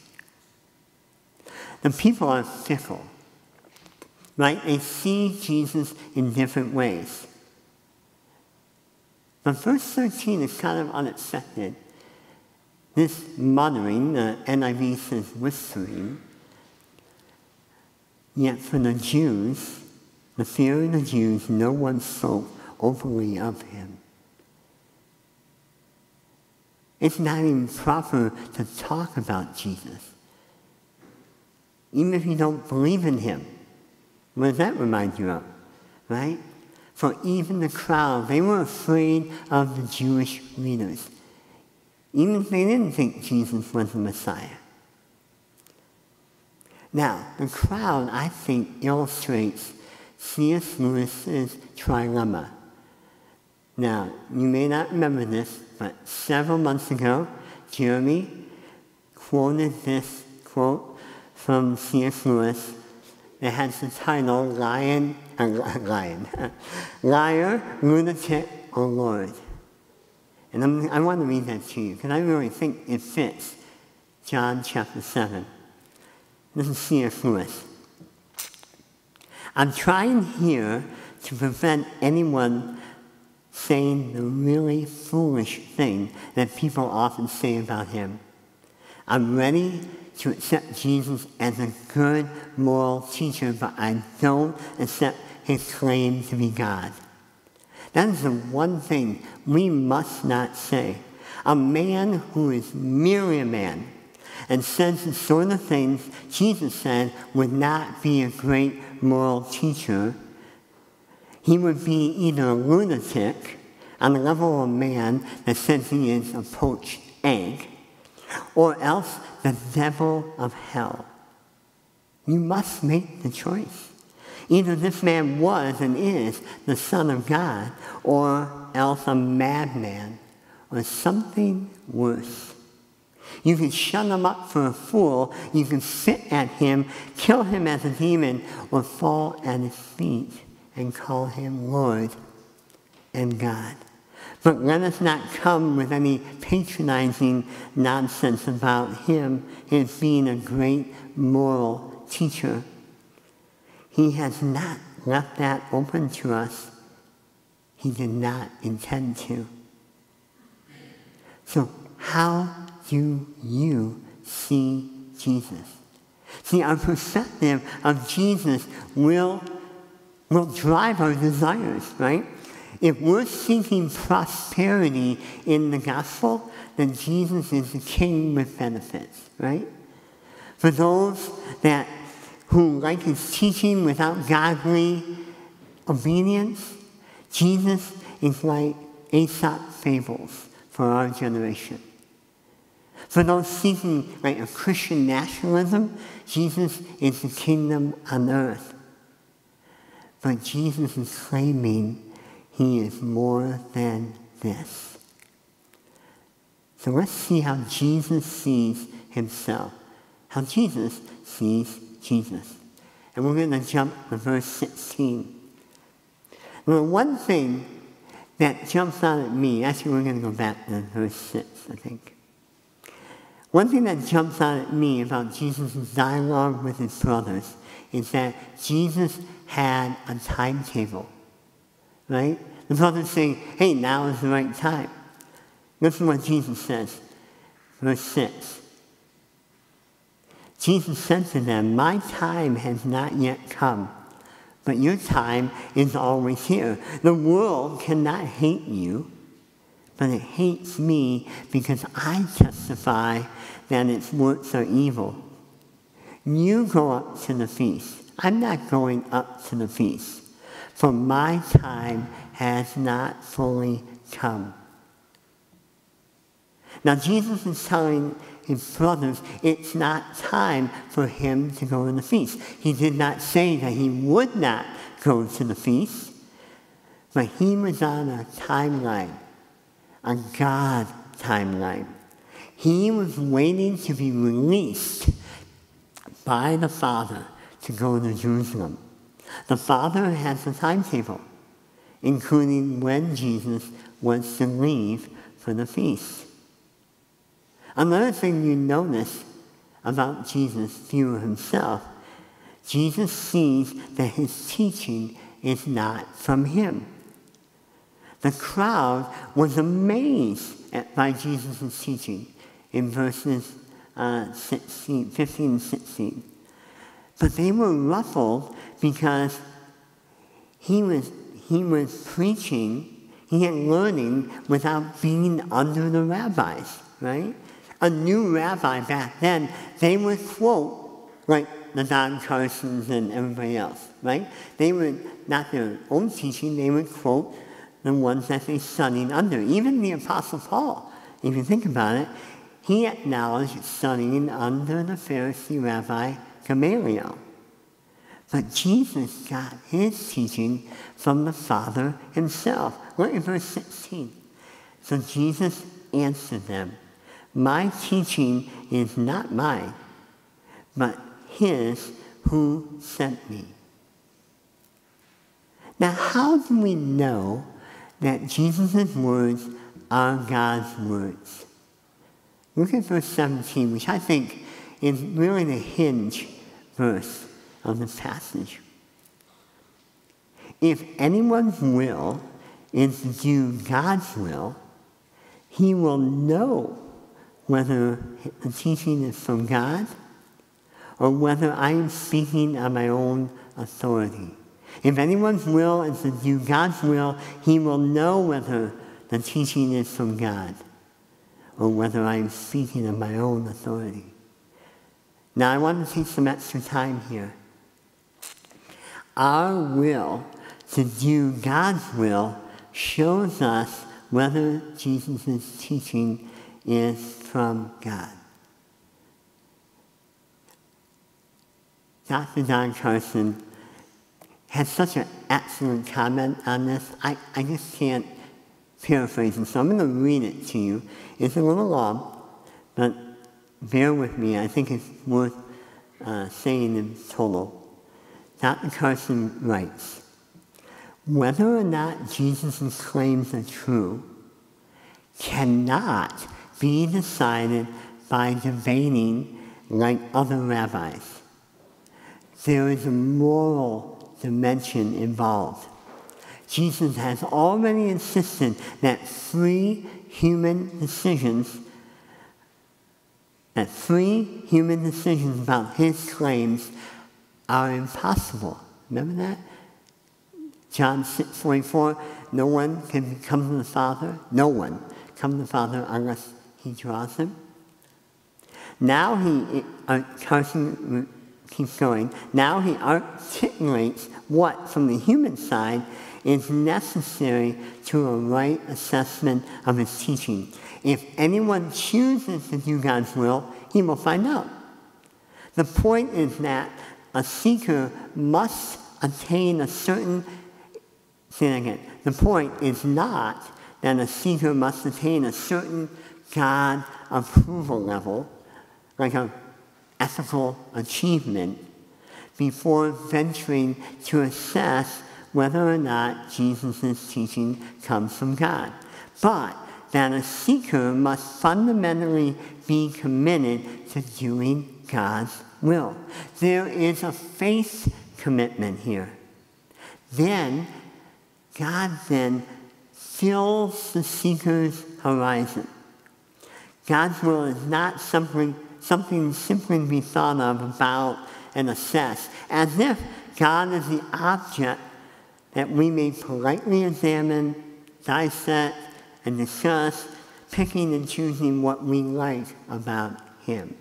The 1.82 1.90
people 1.90 2.28
are 2.28 2.42
fickle, 2.42 3.04
right? 4.36 4.62
They 4.64 4.78
see 4.78 5.38
Jesus 5.40 5.94
in 6.14 6.32
different 6.32 6.72
ways. 6.72 7.26
But 9.44 9.52
verse 9.52 9.82
13 9.82 10.42
is 10.42 10.58
kind 10.58 10.88
of 10.88 10.94
unexpected. 10.94 11.76
This 12.94 13.36
muttering, 13.36 14.14
the 14.14 14.38
NIV 14.46 14.96
says 14.96 15.30
whispering, 15.36 16.20
yet 18.34 18.58
for 18.58 18.78
the 18.78 18.94
Jews, 18.94 19.80
the 20.36 20.46
fear 20.46 20.82
of 20.82 20.92
the 20.92 21.02
Jews, 21.02 21.50
no 21.50 21.72
one 21.72 22.00
spoke 22.00 22.55
openly 22.80 23.38
of 23.38 23.62
him. 23.62 23.98
It's 27.00 27.18
not 27.18 27.38
even 27.38 27.68
proper 27.68 28.32
to 28.54 28.64
talk 28.78 29.16
about 29.16 29.56
Jesus. 29.56 30.12
Even 31.92 32.14
if 32.14 32.24
you 32.24 32.34
don't 32.34 32.66
believe 32.68 33.04
in 33.04 33.18
him. 33.18 33.46
What 34.34 34.48
does 34.48 34.58
that 34.58 34.76
remind 34.76 35.18
you 35.18 35.30
of? 35.30 35.44
Right? 36.08 36.38
For 36.94 37.16
even 37.22 37.60
the 37.60 37.68
crowd, 37.68 38.28
they 38.28 38.40
were 38.40 38.62
afraid 38.62 39.30
of 39.50 39.76
the 39.80 39.86
Jewish 39.94 40.40
leaders. 40.56 41.10
Even 42.14 42.36
if 42.36 42.48
they 42.48 42.64
didn't 42.64 42.92
think 42.92 43.22
Jesus 43.22 43.72
was 43.74 43.92
the 43.92 43.98
Messiah. 43.98 44.56
Now, 46.92 47.26
the 47.38 47.46
crowd, 47.46 48.08
I 48.10 48.28
think, 48.28 48.82
illustrates 48.82 49.74
C.S. 50.16 50.78
Lewis's 50.78 51.56
trilemma. 51.76 52.48
Now, 53.76 54.10
you 54.32 54.46
may 54.46 54.68
not 54.68 54.90
remember 54.90 55.24
this, 55.24 55.58
but 55.78 56.08
several 56.08 56.56
months 56.56 56.90
ago, 56.90 57.28
Jeremy 57.70 58.28
quoted 59.14 59.82
this 59.82 60.24
quote 60.44 60.98
from 61.34 61.76
C.S. 61.76 62.24
Lewis 62.24 62.74
that 63.40 63.50
has 63.50 63.80
the 63.80 63.88
title 63.88 64.44
Lion, 64.44 65.16
uh, 65.38 65.46
Lion, 65.80 66.26
Liar, 67.02 67.62
Lunatic, 67.82 68.48
or 68.72 68.86
Lord. 68.86 69.32
And 70.52 70.64
I'm, 70.64 70.88
i 70.88 70.98
want 71.00 71.20
to 71.20 71.26
read 71.26 71.44
that 71.46 71.66
to 71.68 71.80
you 71.80 71.96
because 71.96 72.10
I 72.10 72.20
really 72.20 72.48
think 72.48 72.88
it 72.88 73.02
fits 73.02 73.56
John 74.24 74.62
chapter 74.62 75.02
7. 75.02 75.44
This 76.54 76.68
is 76.68 76.78
C.S. 76.78 77.22
Lewis. 77.22 77.64
I'm 79.54 79.72
trying 79.72 80.22
here 80.24 80.82
to 81.24 81.34
prevent 81.34 81.86
anyone 82.00 82.80
saying 83.56 84.12
the 84.12 84.22
really 84.22 84.84
foolish 84.84 85.58
thing 85.58 86.12
that 86.34 86.54
people 86.56 86.84
often 86.84 87.26
say 87.26 87.56
about 87.56 87.88
him. 87.88 88.20
I'm 89.08 89.34
ready 89.34 89.80
to 90.18 90.30
accept 90.30 90.76
Jesus 90.76 91.26
as 91.40 91.58
a 91.58 91.72
good 91.94 92.28
moral 92.58 93.00
teacher, 93.00 93.54
but 93.54 93.72
I 93.78 94.02
don't 94.20 94.56
accept 94.78 95.16
his 95.44 95.74
claim 95.74 96.22
to 96.24 96.36
be 96.36 96.50
God. 96.50 96.92
That 97.94 98.10
is 98.10 98.22
the 98.22 98.30
one 98.30 98.78
thing 98.78 99.22
we 99.46 99.70
must 99.70 100.22
not 100.22 100.54
say. 100.54 100.98
A 101.46 101.56
man 101.56 102.14
who 102.34 102.50
is 102.50 102.74
merely 102.74 103.40
a 103.40 103.46
man 103.46 103.88
and 104.50 104.62
says 104.62 105.04
the 105.04 105.14
sort 105.14 105.50
of 105.50 105.62
things 105.62 106.08
Jesus 106.30 106.74
said 106.74 107.10
would 107.32 107.52
not 107.52 108.02
be 108.02 108.22
a 108.22 108.28
great 108.28 109.02
moral 109.02 109.40
teacher 109.40 110.14
he 111.46 111.56
would 111.56 111.84
be 111.84 112.08
either 112.08 112.48
a 112.48 112.54
lunatic 112.54 113.56
on 114.00 114.14
the 114.14 114.18
level 114.18 114.64
of 114.64 114.68
a 114.68 114.72
man 114.72 115.24
that 115.44 115.56
says 115.56 115.90
he 115.90 116.10
is 116.10 116.34
a 116.34 116.42
poached 116.42 117.00
egg, 117.22 117.68
or 118.56 118.76
else 118.82 119.20
the 119.44 119.56
devil 119.72 120.34
of 120.38 120.52
hell. 120.52 121.06
You 122.26 122.40
must 122.40 122.82
make 122.82 123.22
the 123.22 123.30
choice. 123.30 123.92
Either 124.48 124.74
this 124.74 125.04
man 125.04 125.38
was 125.38 125.80
and 125.80 125.96
is 125.96 126.42
the 126.66 126.74
Son 126.74 127.10
of 127.10 127.26
God, 127.26 127.70
or 128.02 128.50
else 128.74 129.06
a 129.06 129.14
madman, 129.14 130.18
or 130.72 130.82
something 130.82 131.70
worse. 131.86 132.54
You 133.44 133.56
can 133.56 133.70
shut 133.70 134.06
him 134.06 134.26
up 134.26 134.50
for 134.50 134.66
a 134.66 134.72
fool, 134.72 135.32
you 135.52 135.64
can 135.64 135.80
spit 135.80 136.22
at 136.32 136.48
him, 136.48 136.86
kill 137.16 137.44
him 137.44 137.68
as 137.68 137.84
a 137.84 137.90
demon, 137.90 138.42
or 138.72 138.82
fall 138.82 139.40
at 139.44 139.60
his 139.60 139.76
feet 139.76 140.32
and 140.76 140.94
call 140.94 141.26
him 141.26 141.72
Lord 141.72 142.10
and 143.14 143.38
God. 143.38 143.76
But 144.42 144.62
let 144.62 144.82
us 144.82 145.00
not 145.00 145.32
come 145.34 145.76
with 145.76 145.90
any 145.90 146.18
patronizing 146.40 147.46
nonsense 147.74 148.46
about 148.46 148.96
him 149.02 149.44
as 149.70 149.98
being 149.98 150.28
a 150.28 150.36
great 150.36 150.94
moral 151.16 152.04
teacher. 152.10 152.62
He 153.90 154.12
has 154.12 154.42
not 154.42 154.78
left 155.04 155.38
that 155.38 155.62
open 155.72 156.10
to 156.10 156.34
us. 156.34 156.70
He 157.76 157.90
did 157.90 158.10
not 158.10 158.50
intend 158.62 159.16
to. 159.18 159.46
So, 161.44 161.70
how 161.96 162.66
do 162.88 163.26
you 163.42 164.02
see 164.24 164.90
Jesus? 165.18 165.76
See, 166.42 166.62
our 166.62 166.76
perspective 166.76 167.62
of 167.84 168.08
Jesus 168.08 168.66
will, 168.94 169.42
will 170.28 170.46
drive 170.46 171.00
our 171.00 171.14
desires, 171.14 171.84
right? 171.98 172.24
If 172.80 173.00
we're 173.00 173.24
seeking 173.24 173.88
prosperity 173.88 175.18
in 175.46 175.70
the 175.70 175.78
gospel, 175.78 176.50
then 176.76 176.94
Jesus 176.94 177.52
is 177.52 177.72
the 177.72 177.78
king 177.78 178.34
with 178.34 178.58
benefits, 178.58 179.30
right? 179.38 179.66
For 180.58 180.70
those 180.70 181.30
that 181.62 181.86
who 182.48 182.78
like 182.80 183.02
his 183.02 183.32
teaching 183.32 183.84
without 183.84 184.28
godly 184.28 185.02
obedience, 185.88 186.74
Jesus 187.32 187.92
is 188.20 188.44
like 188.44 188.76
Aesop 189.12 189.70
fables 189.70 190.48
for 190.70 190.84
our 190.86 191.08
generation. 191.08 191.82
For 193.08 193.22
those 193.22 193.46
seeking 193.46 194.18
like 194.22 194.38
a 194.38 194.46
Christian 194.46 195.06
nationalism, 195.06 195.96
Jesus 196.26 196.82
is 197.00 197.22
the 197.22 197.28
kingdom 197.28 197.94
on 198.10 198.28
earth. 198.30 198.74
But 200.26 200.42
Jesus 200.42 200.96
is 200.96 201.16
claiming 201.16 202.02
he 202.50 202.80
is 202.80 203.00
more 203.00 203.60
than 203.74 204.12
this. 204.40 204.98
So 206.78 206.90
let's 206.90 207.12
see 207.12 207.42
how 207.42 207.58
Jesus 207.70 208.26
sees 208.26 208.88
himself, 209.10 209.72
how 210.26 210.40
Jesus 210.42 211.00
sees 211.22 211.78
Jesus. 212.02 212.56
And 213.14 213.24
we're 213.24 213.36
going 213.36 213.52
to 213.52 213.64
jump 213.64 213.94
to 214.08 214.16
verse 214.16 214.46
16. 214.46 215.32
Well, 216.66 216.84
one 216.84 217.18
thing 217.18 217.64
that 218.38 218.68
jumps 218.68 219.04
out 219.04 219.20
at 219.20 219.32
me, 219.32 219.62
actually, 219.62 219.92
we're 219.92 220.02
going 220.02 220.20
to 220.20 220.28
go 220.28 220.36
back 220.36 220.66
to 220.66 220.80
verse 220.92 221.14
6, 221.14 221.68
I 221.70 221.76
think. 221.76 222.16
One 223.52 223.68
thing 223.68 223.84
that 223.84 224.04
jumps 224.04 224.40
out 224.40 224.58
at 224.58 224.72
me 224.72 225.02
about 225.02 225.32
Jesus' 225.32 225.72
dialogue 225.94 226.64
with 226.64 226.78
his 226.78 227.00
brothers 227.00 227.54
is 227.92 228.10
that 228.10 228.34
Jesus 228.60 229.20
had 229.46 229.96
a 230.08 230.14
timetable 230.16 231.08
right? 232.08 232.38
The 232.68 232.74
brother's 232.74 233.10
saying, 233.10 233.36
hey, 233.56 233.74
now 233.74 234.06
is 234.06 234.20
the 234.20 234.28
right 234.28 234.54
time. 234.54 234.90
Listen 235.80 236.06
what 236.06 236.24
Jesus 236.24 236.60
says. 236.60 237.00
Verse 237.80 238.00
6. 238.00 238.60
Jesus 240.58 240.98
said 240.98 241.26
to 241.28 241.40
them, 241.40 241.76
My 241.76 241.98
time 241.98 242.56
has 242.56 242.84
not 242.84 243.14
yet 243.14 243.50
come, 243.50 243.90
but 244.64 244.78
your 244.78 244.96
time 244.96 245.50
is 245.74 245.94
always 245.94 246.46
here. 246.46 246.78
The 247.02 247.14
world 247.14 247.80
cannot 247.82 248.24
hate 248.24 248.62
you, 248.62 249.10
but 249.98 250.10
it 250.10 250.22
hates 250.22 250.78
me 250.78 251.28
because 251.52 251.84
I 251.94 252.24
testify 252.36 253.22
that 253.68 253.86
its 253.86 254.12
works 254.12 254.54
are 254.54 254.64
evil. 254.64 255.22
You 256.24 256.66
go 256.66 256.90
up 256.90 257.20
to 257.24 257.34
the 257.34 257.46
feast. 257.46 258.05
I'm 258.18 258.40
not 258.40 258.70
going 258.70 259.04
up 259.12 259.44
to 259.48 259.56
the 259.56 259.68
feast 259.68 260.22
for 260.76 260.92
my 260.92 261.42
time 261.52 262.06
has 262.34 262.76
not 262.76 263.24
fully 263.24 263.82
come. 264.12 264.52
Now, 266.84 266.96
Jesus 266.96 267.46
is 267.46 267.66
telling 267.66 268.14
his 268.44 268.76
brothers 268.76 269.22
it's 269.42 269.74
not 269.74 270.18
time 270.18 270.68
for 270.90 271.06
him 271.06 271.50
to 271.52 271.64
go 271.64 271.86
to 271.86 271.92
the 271.92 272.02
feast. 272.02 272.38
He 272.60 272.74
did 272.74 272.94
not 272.94 273.22
say 273.22 273.56
that 273.56 273.72
he 273.72 273.88
would 273.88 274.36
not 274.36 274.66
go 275.02 275.26
to 275.26 275.44
the 275.44 275.54
feast, 275.54 276.12
but 277.14 277.24
he 277.38 277.56
was 277.56 277.80
on 277.80 278.10
a 278.10 278.26
timeline, 278.36 279.16
a 280.04 280.14
God 280.38 280.88
timeline. 281.16 281.86
He 282.54 282.90
was 282.90 283.18
waiting 283.18 283.78
to 283.78 283.94
be 283.94 284.12
released 284.12 285.08
by 286.26 286.56
the 286.56 286.68
Father 286.68 287.26
to 287.66 287.72
go 287.72 287.98
to 287.98 288.14
Jerusalem. 288.14 288.78
The 289.48 289.56
Father 289.56 290.10
has 290.10 290.46
a 290.46 290.52
timetable, 290.52 291.20
including 292.00 292.78
when 292.78 293.16
Jesus 293.16 293.68
was 294.00 294.38
to 294.38 294.46
leave 294.46 295.08
for 295.36 295.52
the 295.52 295.66
feast. 295.66 296.26
Another 297.74 298.12
thing 298.12 298.44
you 298.44 298.54
notice 298.54 299.24
about 299.84 300.28
Jesus' 300.28 300.92
of 300.92 301.20
himself, 301.20 301.82
Jesus 302.68 303.10
sees 303.10 303.74
that 303.96 304.12
his 304.12 304.48
teaching 304.48 305.16
is 305.42 305.66
not 305.66 306.16
from 306.16 306.44
him. 306.44 306.86
The 308.20 308.30
crowd 308.30 309.12
was 309.34 309.58
amazed 309.58 310.72
at, 310.72 310.94
by 310.94 311.12
Jesus' 311.12 311.82
teaching 311.82 312.32
in 312.72 312.90
verses 312.90 313.52
uh, 313.96 314.32
16, 314.32 315.10
15 315.10 315.46
and 315.46 315.62
16. 315.62 316.22
But 317.18 317.36
they 317.36 317.52
were 317.52 317.72
ruffled 317.72 318.54
because 318.80 319.38
he 320.58 320.82
was, 320.82 321.10
he 321.48 321.64
was 321.64 322.06
preaching, 322.06 323.10
he 323.28 323.44
had 323.44 323.54
learning 323.54 324.30
without 324.48 325.00
being 325.00 325.40
under 325.52 325.88
the 325.88 326.02
rabbis, 326.04 326.78
right? 327.00 327.34
A 327.80 327.90
new 327.90 328.34
rabbi 328.34 328.80
back 328.80 329.20
then, 329.20 329.48
they 329.80 329.96
would 329.96 330.18
quote, 330.26 331.10
like 331.26 331.46
the 331.74 331.84
Don 331.84 332.20
Carsons 332.20 332.90
and 332.90 333.12
everybody 333.12 333.56
else, 333.56 333.88
right? 334.02 334.26
They 334.56 334.72
would, 334.72 335.28
not 335.28 335.52
their 335.52 335.78
own 335.90 336.10
teaching, 336.10 336.56
they 336.56 336.70
would 336.70 336.90
quote 336.90 337.34
the 337.82 337.92
ones 337.92 338.28
that 338.28 338.46
they 338.46 338.58
studied 338.58 339.12
under. 339.12 339.40
Even 339.40 339.80
the 339.80 339.92
Apostle 339.92 340.38
Paul, 340.38 340.92
if 341.22 341.34
you 341.36 341.44
think 341.44 341.64
about 341.64 341.96
it, 341.96 342.08
he 342.62 342.86
acknowledged 342.86 343.62
studying 343.64 344.28
under 344.28 344.82
the 344.82 344.94
Pharisee 344.94 345.62
rabbi 345.62 346.14
Gamaliel. 346.46 347.18
But 348.30 348.52
Jesus 348.52 349.26
got 349.28 349.54
his 349.68 350.12
teaching 350.12 350.68
from 350.96 351.24
the 351.24 351.32
Father 351.32 351.94
himself. 352.12 352.76
Look 352.98 353.14
at 353.14 353.22
verse 353.22 353.44
16. 353.44 354.12
So 354.82 354.98
Jesus 354.98 355.64
answered 355.92 356.46
them, 356.46 356.76
My 357.34 357.70
teaching 357.82 358.50
is 358.70 358.96
not 358.96 359.32
mine, 359.32 359.74
but 360.76 360.98
his 361.28 361.92
who 362.22 362.78
sent 362.80 363.28
me. 363.30 363.44
Now, 365.78 365.92
how 365.92 366.38
do 366.38 366.60
we 366.60 366.74
know 366.74 367.44
that 368.00 368.26
Jesus' 368.26 368.94
words 368.94 369.46
are 369.90 370.16
God's 370.16 370.78
words? 370.80 371.46
Look 372.56 372.72
at 372.72 372.84
verse 372.84 373.04
17, 373.04 373.72
which 373.72 373.88
I 373.88 373.98
think 373.98 374.42
is 374.80 375.00
really 375.00 375.44
the 375.44 375.58
hinge 375.58 376.26
verse 376.76 377.26
of 377.64 377.78
the 377.78 377.86
passage. 377.86 378.60
If 380.60 380.84
anyone's 380.98 381.60
will 381.60 382.22
is 382.72 383.02
to 383.02 383.08
do 383.08 383.52
God's 383.52 384.16
will, 384.16 384.56
he 385.48 385.74
will 385.74 385.98
know 385.98 386.78
whether 387.46 387.96
the 388.42 388.52
teaching 388.52 389.02
is 389.02 389.18
from 389.18 389.46
God 389.46 389.86
or 390.98 391.10
whether 391.10 391.52
I 391.52 391.70
am 391.70 391.88
speaking 391.88 392.56
on 392.56 392.74
my 392.74 392.88
own 392.88 393.30
authority. 393.56 394.30
If 394.82 394.98
anyone's 394.98 395.46
will 395.46 395.82
is 395.82 396.02
to 396.02 396.10
do 396.10 396.38
God's 396.38 396.82
will, 396.82 397.16
he 397.42 397.58
will 397.58 397.78
know 397.78 398.20
whether 398.20 398.72
the 399.08 399.18
teaching 399.18 399.72
is 399.72 399.94
from 399.94 400.16
God 400.16 400.54
or 401.58 401.68
whether 401.68 402.02
I 402.02 402.16
am 402.16 402.28
speaking 402.28 402.86
on 402.86 402.98
my 402.98 403.14
own 403.16 403.46
authority. 403.46 404.04
Now, 405.36 405.52
I 405.52 405.58
want 405.58 405.86
to 405.86 405.94
take 405.94 406.06
some 406.06 406.26
extra 406.26 406.60
time 406.60 407.02
here 407.10 407.34
our 409.16 409.54
will 409.54 410.24
to 410.72 410.84
do 410.84 411.32
God's 411.32 411.82
will 411.94 412.36
shows 412.72 413.40
us 413.40 413.84
whether 414.10 414.60
Jesus' 414.76 415.56
teaching 415.58 416.28
is 416.66 417.14
from 417.14 417.72
God. 417.80 418.10
Dr. 422.08 422.42
Don 422.42 422.74
Carson 422.74 423.42
has 424.48 424.68
such 424.68 424.96
an 424.96 425.08
excellent 425.28 425.86
comment 425.88 426.38
on 426.46 426.66
this. 426.66 426.92
I, 427.02 427.16
I 427.34 427.42
just 427.42 427.76
can't 427.76 428.06
paraphrase 428.82 429.38
it, 429.38 429.46
so 429.46 429.58
I'm 429.58 429.66
going 429.66 429.80
to 429.80 429.86
read 429.86 430.22
it 430.22 430.46
to 430.48 430.58
you. 430.58 430.82
It's 431.18 431.36
a 431.36 431.42
little 431.42 431.68
long, 431.68 432.22
but 432.74 432.94
bear 433.62 433.92
with 433.94 434.18
me. 434.18 434.38
I 434.38 434.46
think 434.46 434.70
it's 434.70 434.88
worth 435.06 435.34
uh, 436.04 436.28
saying 436.28 436.76
in 436.76 436.96
total. 437.08 437.62
Dr. 438.40 438.70
Carson 438.70 439.38
writes, 439.40 440.02
whether 441.06 441.56
or 441.56 441.64
not 441.64 442.10
Jesus' 442.10 442.80
claims 442.80 443.32
are 443.32 443.42
true, 443.42 444.02
cannot 445.18 446.26
be 446.60 446.86
decided 446.86 447.66
by 448.08 448.34
debating 448.34 449.40
like 449.70 449.98
other 450.12 450.38
rabbis. 450.38 451.22
There 452.44 452.68
is 452.68 452.86
a 452.86 452.90
moral 452.90 454.14
dimension 454.20 454.94
involved. 454.94 455.66
Jesus 456.48 456.96
has 456.96 457.22
already 457.22 457.88
insisted 457.88 458.56
that 458.80 459.06
free 459.06 459.86
human 460.08 460.78
decisions, 460.78 461.58
that 463.56 463.70
free 463.70 464.42
human 464.46 464.82
decisions 464.82 465.40
about 465.42 465.76
his 465.76 466.12
claims 466.12 466.70
are 467.48 467.72
impossible. 467.72 468.60
Remember 468.90 469.14
that? 469.14 469.38
John 470.70 471.04
6 471.04 471.30
44, 471.30 471.96
no 472.32 472.46
one 472.46 472.86
can 472.88 473.18
come 473.20 473.48
to 473.48 473.56
the 473.56 473.64
Father, 473.64 474.18
no 474.30 474.46
one 474.46 474.84
come 475.16 475.32
to 475.32 475.38
the 475.38 475.46
Father 475.46 475.86
unless 475.88 476.34
he 476.62 476.72
draws 476.72 477.16
him. 477.16 477.34
Now 478.78 479.16
he, 479.16 479.64
uh, 479.88 480.02
Carson 480.20 481.08
keeps 481.48 481.78
going, 481.78 482.12
now 482.34 482.60
he 482.60 482.76
articulates 482.76 484.08
what, 484.28 484.68
from 484.68 484.86
the 484.86 484.98
human 484.98 485.38
side, 485.38 485.82
is 486.24 486.50
necessary 486.50 487.56
to 487.86 488.06
a 488.06 488.18
right 488.18 488.60
assessment 488.68 489.46
of 489.64 489.78
his 489.78 489.98
teaching. 489.98 490.52
If 490.86 491.04
anyone 491.18 491.72
chooses 491.72 492.48
to 492.50 492.58
do 492.58 492.80
God's 492.80 493.16
will, 493.16 493.52
he 493.72 493.82
will 493.82 493.96
find 493.96 494.24
out. 494.24 494.46
The 495.54 495.64
point 495.64 496.14
is 496.14 496.38
that 496.38 496.70
a 497.12 497.24
seeker 497.24 497.90
must 498.14 498.78
attain 499.02 499.60
a 499.60 499.66
certain, 499.66 500.24
again, 501.40 501.80
the 502.04 502.12
point 502.12 502.62
is 502.62 502.84
not 502.84 503.50
that 503.80 503.98
a 503.98 504.06
seeker 504.06 504.54
must 504.54 504.86
attain 504.86 505.24
a 505.24 505.32
certain 505.32 505.90
God 506.32 506.84
approval 507.10 507.82
level, 507.82 508.30
like 508.96 509.14
an 509.14 509.32
ethical 509.98 510.56
achievement, 510.72 511.58
before 512.36 512.90
venturing 512.90 513.74
to 514.04 514.20
assess 514.20 515.02
whether 515.32 515.68
or 515.68 515.78
not 515.78 516.30
Jesus' 516.30 517.12
teaching 517.12 517.60
comes 517.82 518.16
from 518.16 518.36
God. 518.36 518.72
But 519.20 519.56
that 519.96 520.12
a 520.12 520.22
seeker 520.22 520.92
must 520.92 521.40
fundamentally 521.40 522.36
be 522.66 522.92
committed 522.92 523.88
to 523.88 524.02
doing 524.02 524.82
God's 524.88 525.42
will. 525.62 525.96
There 526.38 526.68
is 526.68 527.02
a 527.02 527.12
faith 527.12 527.90
commitment 528.18 528.80
here. 528.80 529.10
Then, 530.12 530.66
God 531.58 531.98
then 532.10 532.44
fills 532.92 533.94
the 533.94 534.02
seeker's 534.02 534.84
horizon. 535.00 535.66
God's 536.86 537.22
will 537.22 537.44
is 537.44 537.64
not 537.64 537.98
something, 537.98 538.54
something 538.80 539.32
simply 539.32 539.78
to 539.78 539.86
be 539.86 540.02
thought 540.02 540.38
of 540.38 540.60
about 540.60 541.26
and 541.54 541.70
assessed, 541.70 542.30
as 542.50 542.78
if 542.78 543.00
God 543.38 543.72
is 543.72 543.88
the 543.88 544.04
object 544.12 544.78
that 545.54 545.70
we 545.70 545.90
may 545.90 546.10
politely 546.10 546.84
examine, 546.84 547.54
dissect, 548.04 548.76
and 549.26 549.36
discuss, 549.36 550.08
picking 550.50 550.94
and 550.94 551.08
choosing 551.08 551.60
what 551.60 551.84
we 551.84 552.00
like 552.00 552.46
about 552.70 553.20
Him. 553.44 553.76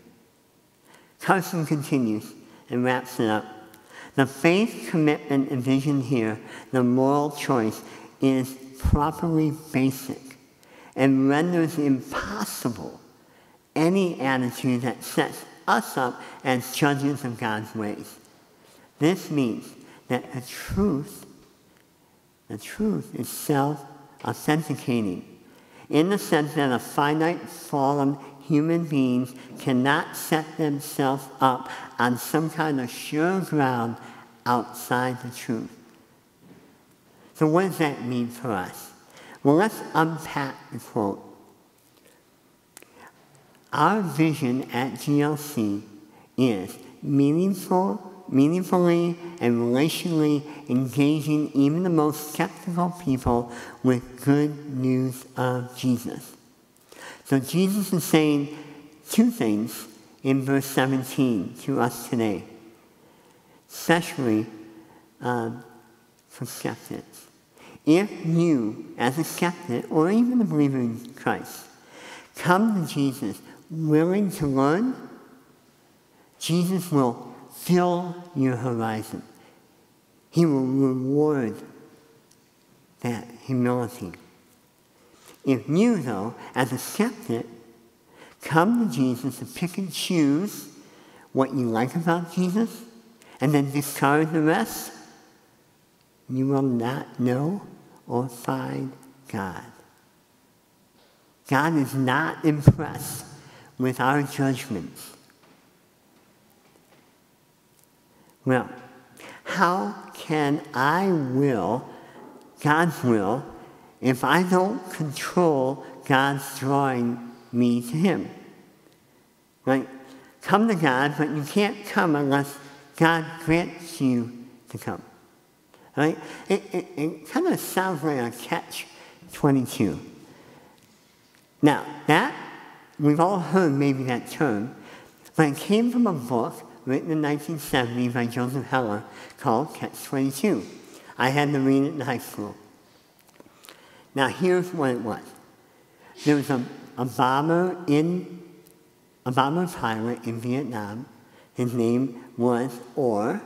Carson 1.21 1.65
continues 1.65 2.34
and 2.69 2.84
wraps 2.84 3.19
it 3.19 3.29
up. 3.29 3.45
The 4.15 4.25
faith 4.25 4.88
commitment 4.89 5.51
envisioned 5.51 6.03
here, 6.03 6.39
the 6.71 6.84
moral 6.84 7.31
choice, 7.31 7.81
is 8.21 8.55
properly 8.79 9.51
basic 9.71 10.38
and 10.95 11.29
renders 11.29 11.77
impossible 11.77 12.99
any 13.75 14.19
attitude 14.21 14.81
that 14.81 15.03
sets 15.03 15.45
us 15.67 15.97
up 15.97 16.21
as 16.43 16.75
judges 16.75 17.23
of 17.25 17.38
God's 17.38 17.75
ways. 17.75 18.15
This 18.99 19.29
means 19.29 19.67
that 20.08 20.31
the 20.34 20.41
truth, 20.41 21.25
the 22.47 22.58
truth 22.58 23.13
is 23.15 23.27
self-authenticating 23.27 25.35
in 25.89 26.10
the 26.10 26.17
sense 26.17 26.54
that 26.54 26.71
a 26.71 26.80
finite, 26.80 27.41
fallen 27.41 28.17
human 28.48 28.86
beings 28.86 29.34
cannot 29.60 30.15
set 30.15 30.58
themselves 30.58 31.26
up 31.41 31.69
on 31.98 32.17
some 32.17 32.50
kind 32.50 32.80
of 32.80 32.89
sure 32.89 33.41
ground 33.41 33.98
outside 34.45 35.21
the 35.21 35.36
truth. 35.36 35.71
So, 37.34 37.48
what 37.48 37.63
does 37.63 37.78
that 37.80 38.04
mean 38.04 38.28
for 38.28 38.52
us? 38.52 38.91
Well, 39.43 39.56
let's 39.56 39.82
unpack 39.93 40.56
the 40.71 40.80
quote. 40.80 41.21
Our 43.74 44.02
vision 44.02 44.63
at 44.71 44.93
GLC 44.93 45.82
is 46.38 46.78
meaningful, 47.02 48.14
meaningfully 48.29 49.15
and 49.39 49.59
relationally 49.59 50.43
engaging 50.69 51.51
even 51.53 51.83
the 51.83 51.89
most 51.89 52.33
skeptical 52.33 52.93
people 53.03 53.51
with 53.83 54.23
good 54.23 54.75
news 54.75 55.25
of 55.38 55.75
Jesus. 55.77 56.35
So 57.25 57.39
Jesus 57.39 57.91
is 57.93 58.03
saying 58.03 58.57
two 59.09 59.31
things 59.31 59.88
in 60.23 60.41
verse 60.41 60.65
17 60.65 61.55
to 61.63 61.79
us 61.79 62.09
today, 62.09 62.43
especially 63.69 64.47
um, 65.21 65.63
for 66.29 66.45
skeptics. 66.45 67.27
If 67.85 68.25
you, 68.25 68.93
as 68.97 69.19
a 69.19 69.23
skeptic 69.23 69.91
or 69.91 70.09
even 70.09 70.41
a 70.41 70.45
believer 70.45 70.79
in 70.79 71.13
Christ, 71.13 71.65
come 72.35 72.88
to 72.88 72.91
Jesus 72.91 73.39
willing 73.69 74.31
to 74.31 74.47
learn, 74.47 74.95
Jesus 76.39 76.91
will 76.91 77.35
fill 77.55 78.15
your 78.35 78.57
horizon. 78.57 79.23
He 80.29 80.45
will 80.45 80.65
reward 80.65 81.55
that 83.01 83.27
humility. 83.43 84.11
If 85.45 85.69
you, 85.69 86.01
though, 86.01 86.35
as 86.53 86.71
a 86.71 86.77
skeptic, 86.77 87.45
come 88.41 88.87
to 88.87 88.93
Jesus 88.93 89.39
to 89.39 89.45
pick 89.45 89.77
and 89.77 89.91
choose 89.91 90.67
what 91.31 91.53
you 91.53 91.69
like 91.69 91.95
about 91.95 92.33
Jesus 92.33 92.83
and 93.39 93.53
then 93.53 93.71
discard 93.71 94.33
the 94.33 94.41
rest, 94.41 94.91
you 96.29 96.47
will 96.47 96.61
not 96.61 97.19
know 97.19 97.61
or 98.07 98.27
find 98.27 98.91
God. 99.27 99.63
God 101.47 101.75
is 101.75 101.93
not 101.93 102.43
impressed 102.43 103.25
with 103.77 103.99
our 103.99 104.23
judgments. 104.23 105.14
Well, 108.45 108.69
how 109.43 109.95
can 110.13 110.62
I 110.73 111.08
will 111.08 111.88
God's 112.62 113.03
will 113.03 113.43
if 114.01 114.23
I 114.23 114.43
don't 114.43 114.91
control 114.91 115.84
God's 116.05 116.60
drawing 116.60 117.31
me 117.51 117.81
to 117.81 117.97
Him. 117.97 118.29
Right? 119.65 119.88
Come 120.41 120.67
to 120.67 120.75
God, 120.75 121.15
but 121.17 121.29
you 121.29 121.43
can't 121.43 121.86
come 121.88 122.15
unless 122.15 122.58
God 122.97 123.25
grants 123.45 123.99
you 123.99 124.45
to 124.69 124.77
come. 124.77 125.01
Right? 125.97 126.17
It, 126.49 126.63
it, 126.73 126.88
it 126.95 127.29
kind 127.29 127.47
of 127.47 127.60
sounds 127.60 128.03
like 128.03 128.17
a 128.17 128.38
catch 128.38 128.86
22. 129.31 129.99
Now, 131.62 131.86
that, 132.08 132.36
we've 132.99 133.19
all 133.19 133.39
heard 133.39 133.71
maybe 133.71 134.03
that 134.03 134.29
term, 134.29 134.75
but 135.36 135.47
it 135.47 135.58
came 135.58 135.91
from 135.91 136.05
a 136.05 136.13
book 136.13 136.62
written 136.86 137.12
in 137.12 137.21
1970 137.21 138.10
by 138.10 138.26
Joseph 138.28 138.65
Heller 138.67 139.04
called 139.39 139.74
Catch 139.74 140.04
22. 140.04 140.63
I 141.17 141.30
had 141.30 141.52
to 141.54 141.60
read 141.60 141.84
it 141.84 141.93
in 141.93 142.00
high 142.02 142.19
school. 142.19 142.56
Now, 144.13 144.28
here's 144.28 144.71
what 144.74 144.91
it 144.91 145.02
was 145.02 145.24
there 146.24 146.36
was 146.36 146.50
a, 146.50 146.63
a 146.98 147.06
bomber 147.06 147.78
in 147.88 148.41
a 149.26 149.32
bomber 149.32 149.67
pilot 149.67 150.26
in 150.26 150.39
Vietnam. 150.39 151.08
His 151.56 151.74
name 151.74 152.24
was 152.38 152.71
Orr. 152.95 153.41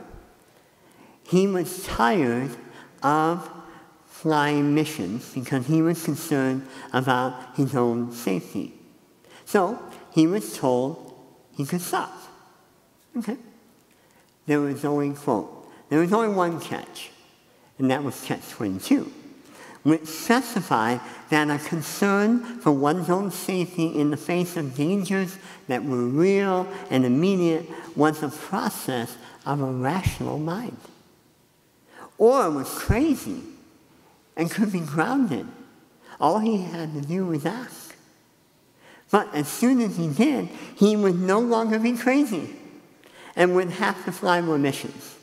He 1.26 1.46
was 1.46 1.84
tired 1.84 2.50
of 3.02 3.48
flying 4.06 4.74
missions 4.74 5.32
because 5.32 5.66
he 5.66 5.80
was 5.80 6.04
concerned 6.04 6.66
about 6.92 7.56
his 7.56 7.74
own 7.74 8.12
safety. 8.12 8.74
So 9.44 9.80
he 10.12 10.26
was 10.26 10.58
told 10.58 11.18
he 11.56 11.64
could 11.64 11.80
stop. 11.80 12.12
Okay. 13.16 13.36
There 14.46 14.60
was 14.60 14.84
only, 14.84 15.12
quote, 15.14 15.68
there 15.88 16.00
was 16.00 16.12
only 16.12 16.34
one 16.34 16.60
catch, 16.60 17.10
and 17.78 17.90
that 17.90 18.02
was 18.02 18.20
catch 18.24 18.48
22 18.50 19.12
which 19.82 20.04
specify 20.06 20.98
that 21.30 21.48
a 21.48 21.58
concern 21.66 22.40
for 22.60 22.70
one's 22.70 23.08
own 23.08 23.30
safety 23.30 23.86
in 23.86 24.10
the 24.10 24.16
face 24.16 24.56
of 24.56 24.74
dangers 24.74 25.38
that 25.68 25.82
were 25.82 26.04
real 26.04 26.68
and 26.90 27.04
immediate 27.04 27.66
was 27.96 28.22
a 28.22 28.28
process 28.28 29.16
of 29.46 29.60
a 29.60 29.64
rational 29.64 30.38
mind. 30.38 30.76
Orr 32.18 32.50
was 32.50 32.68
crazy 32.68 33.40
and 34.36 34.50
could 34.50 34.72
be 34.72 34.80
grounded. 34.80 35.46
All 36.20 36.38
he 36.38 36.58
had 36.58 36.92
to 36.92 37.00
do 37.00 37.24
was 37.24 37.46
ask. 37.46 37.96
But 39.10 39.34
as 39.34 39.48
soon 39.48 39.80
as 39.80 39.96
he 39.96 40.08
did, 40.08 40.50
he 40.76 40.94
would 40.94 41.18
no 41.18 41.40
longer 41.40 41.78
be 41.78 41.96
crazy 41.96 42.54
and 43.36 43.54
would 43.54 43.70
have 43.70 44.04
to 44.04 44.12
fly 44.12 44.40
more 44.40 44.58
missions. 44.58 45.16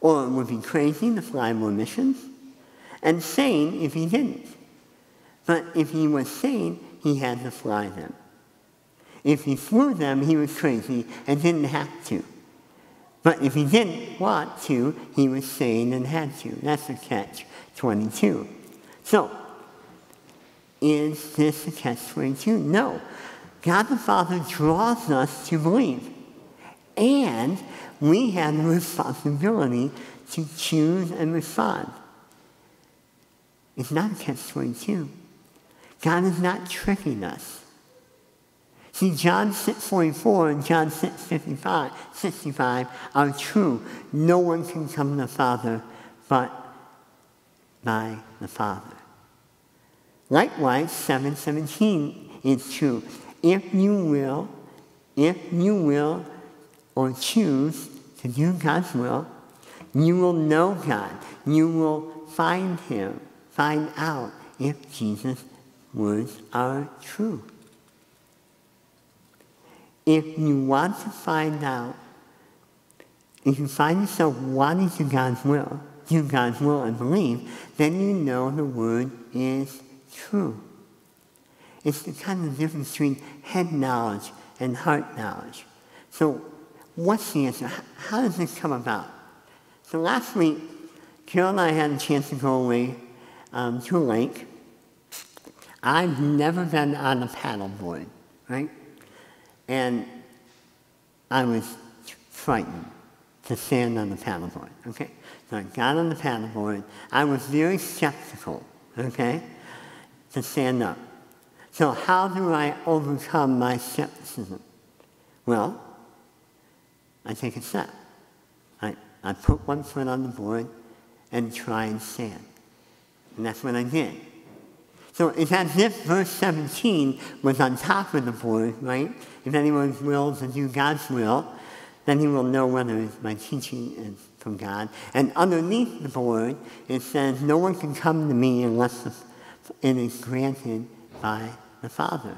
Or 0.00 0.24
it 0.24 0.30
would 0.30 0.48
be 0.48 0.58
crazy 0.58 1.14
to 1.14 1.22
fly 1.22 1.52
more 1.52 1.70
missions 1.70 2.18
and 3.02 3.22
sane 3.22 3.82
if 3.82 3.94
he 3.94 4.06
didn't. 4.06 4.46
But 5.46 5.64
if 5.74 5.92
he 5.92 6.08
was 6.08 6.28
sane, 6.28 6.80
he 7.02 7.18
had 7.18 7.42
to 7.44 7.50
fly 7.50 7.88
them. 7.88 8.14
If 9.24 9.44
he 9.44 9.56
flew 9.56 9.94
them, 9.94 10.22
he 10.22 10.36
was 10.36 10.56
crazy 10.56 11.06
and 11.26 11.40
didn't 11.40 11.64
have 11.64 11.88
to. 12.06 12.24
But 13.22 13.42
if 13.42 13.54
he 13.54 13.64
didn't 13.64 14.20
want 14.20 14.62
to, 14.62 14.94
he 15.14 15.28
was 15.28 15.50
sane 15.50 15.92
and 15.92 16.06
had 16.06 16.36
to. 16.38 16.50
That's 16.62 16.88
a 16.88 16.94
catch 16.94 17.44
22. 17.76 18.48
So, 19.02 19.30
is 20.80 21.34
this 21.34 21.66
a 21.66 21.72
catch 21.72 22.08
22? 22.08 22.58
No. 22.58 23.00
God 23.62 23.84
the 23.84 23.96
Father 23.96 24.38
draws 24.48 25.10
us 25.10 25.48
to 25.48 25.58
believe. 25.58 26.08
And 26.96 27.58
we 28.00 28.30
have 28.32 28.56
the 28.56 28.64
responsibility 28.64 29.90
to 30.32 30.46
choose 30.56 31.10
and 31.10 31.32
respond. 31.32 31.90
It's 33.76 33.90
not 33.90 34.12
a 34.12 34.14
catch 34.14 34.48
22. 34.48 35.08
God 36.00 36.24
is 36.24 36.40
not 36.40 36.68
tricking 36.68 37.24
us. 37.24 37.62
See, 38.92 39.14
John 39.14 39.50
6.44 39.50 40.52
and 40.52 40.64
John 40.64 40.90
6.55 40.90 41.92
65 42.14 42.88
are 43.14 43.32
true. 43.32 43.84
No 44.10 44.38
one 44.38 44.66
can 44.66 44.88
come 44.88 45.10
to 45.10 45.22
the 45.22 45.28
Father 45.28 45.82
but 46.28 46.50
by 47.84 48.16
the 48.40 48.48
Father. 48.48 48.96
Likewise, 50.30 50.88
7.17 50.88 52.42
is 52.42 52.72
true. 52.72 53.02
If 53.42 53.74
you 53.74 54.04
will, 54.04 54.48
if 55.14 55.52
you 55.52 55.76
will 55.76 56.24
or 56.96 57.12
choose 57.12 57.88
to 58.22 58.26
do 58.26 58.52
God's 58.54 58.92
will, 58.94 59.26
you 59.94 60.16
will 60.16 60.32
know 60.32 60.74
God. 60.74 61.12
You 61.46 61.68
will 61.68 62.26
find 62.26 62.80
Him, 62.80 63.20
find 63.50 63.92
out 63.96 64.32
if 64.58 64.92
Jesus' 64.92 65.44
words 65.94 66.40
are 66.52 66.88
true. 67.00 67.44
If 70.04 70.38
you 70.38 70.64
want 70.64 70.98
to 71.00 71.10
find 71.10 71.62
out, 71.62 71.94
if 73.44 73.58
you 73.58 73.68
find 73.68 74.00
yourself 74.00 74.36
wanting 74.38 74.90
to 74.90 75.04
God's 75.04 75.44
will, 75.44 75.80
do 76.08 76.22
God's 76.22 76.60
will 76.60 76.82
and 76.82 76.96
believe, 76.96 77.48
then 77.76 78.00
you 78.00 78.12
know 78.12 78.50
the 78.50 78.64
word 78.64 79.10
is 79.34 79.82
true. 80.12 80.60
It's 81.84 82.02
the 82.02 82.12
kind 82.12 82.44
of 82.46 82.58
difference 82.58 82.92
between 82.92 83.22
head 83.42 83.72
knowledge 83.72 84.32
and 84.58 84.76
heart 84.76 85.16
knowledge. 85.16 85.64
So, 86.10 86.40
what's 86.96 87.32
the 87.32 87.46
answer? 87.46 87.70
How 87.96 88.22
does 88.22 88.36
this 88.36 88.58
come 88.58 88.72
about? 88.72 89.06
So, 89.84 90.00
last 90.00 90.34
week, 90.34 90.58
Carol 91.26 91.50
and 91.50 91.60
I 91.60 91.70
had 91.70 91.92
a 91.92 91.98
chance 91.98 92.30
to 92.30 92.34
go 92.34 92.64
away 92.64 92.96
um, 93.52 93.80
to 93.82 93.96
a 93.96 94.00
lake. 94.00 94.46
I've 95.82 96.20
never 96.20 96.64
been 96.64 96.96
on 96.96 97.22
a 97.22 97.28
paddleboard, 97.28 98.06
right? 98.48 98.68
And 99.68 100.06
I 101.30 101.44
was 101.44 101.76
frightened 102.30 102.86
to 103.44 103.56
stand 103.56 103.98
on 103.98 104.10
the 104.10 104.16
paddleboard, 104.16 104.70
okay? 104.88 105.10
So 105.48 105.58
I 105.58 105.62
got 105.62 105.96
on 105.96 106.08
the 106.08 106.16
paddleboard. 106.16 106.82
I 107.12 107.24
was 107.24 107.42
very 107.46 107.78
skeptical, 107.78 108.64
okay, 108.98 109.42
to 110.32 110.42
stand 110.42 110.82
up. 110.82 110.98
So 111.70 111.92
how 111.92 112.28
do 112.28 112.52
I 112.52 112.74
overcome 112.86 113.58
my 113.58 113.76
skepticism? 113.76 114.60
Well, 115.44 115.80
I 117.26 117.34
take 117.34 117.56
a 117.56 117.60
step. 117.60 117.90
I, 118.80 118.94
I 119.22 119.32
put 119.32 119.66
one 119.66 119.82
foot 119.82 120.08
on 120.08 120.22
the 120.22 120.28
board 120.28 120.68
and 121.32 121.52
try 121.52 121.86
and 121.86 122.00
stand. 122.00 122.44
And 123.36 123.44
that's 123.44 123.62
what 123.62 123.74
I 123.74 123.82
did. 123.82 124.14
So 125.12 125.28
it's 125.28 125.52
as 125.52 125.76
if 125.78 126.04
verse 126.04 126.30
17 126.30 127.18
was 127.42 127.58
on 127.60 127.76
top 127.76 128.14
of 128.14 128.24
the 128.24 128.32
board, 128.32 128.74
right? 128.82 129.10
If 129.44 129.54
anyone's 129.54 130.00
will 130.00 130.36
to 130.36 130.46
do 130.46 130.68
God's 130.68 131.08
will, 131.10 131.52
then 132.04 132.20
he 132.20 132.26
will 132.26 132.44
know 132.44 132.66
whether 132.66 133.08
my 133.22 133.34
teaching 133.34 133.94
is 133.96 134.14
from 134.38 134.56
God. 134.56 134.88
And 135.12 135.32
underneath 135.34 136.02
the 136.02 136.08
board, 136.08 136.56
it 136.86 137.02
says, 137.02 137.42
No 137.42 137.58
one 137.58 137.74
can 137.74 137.94
come 137.94 138.28
to 138.28 138.34
me 138.34 138.62
unless 138.62 139.06
it 139.82 139.96
is 139.96 140.18
granted 140.18 140.86
by 141.20 141.50
the 141.82 141.88
Father. 141.88 142.36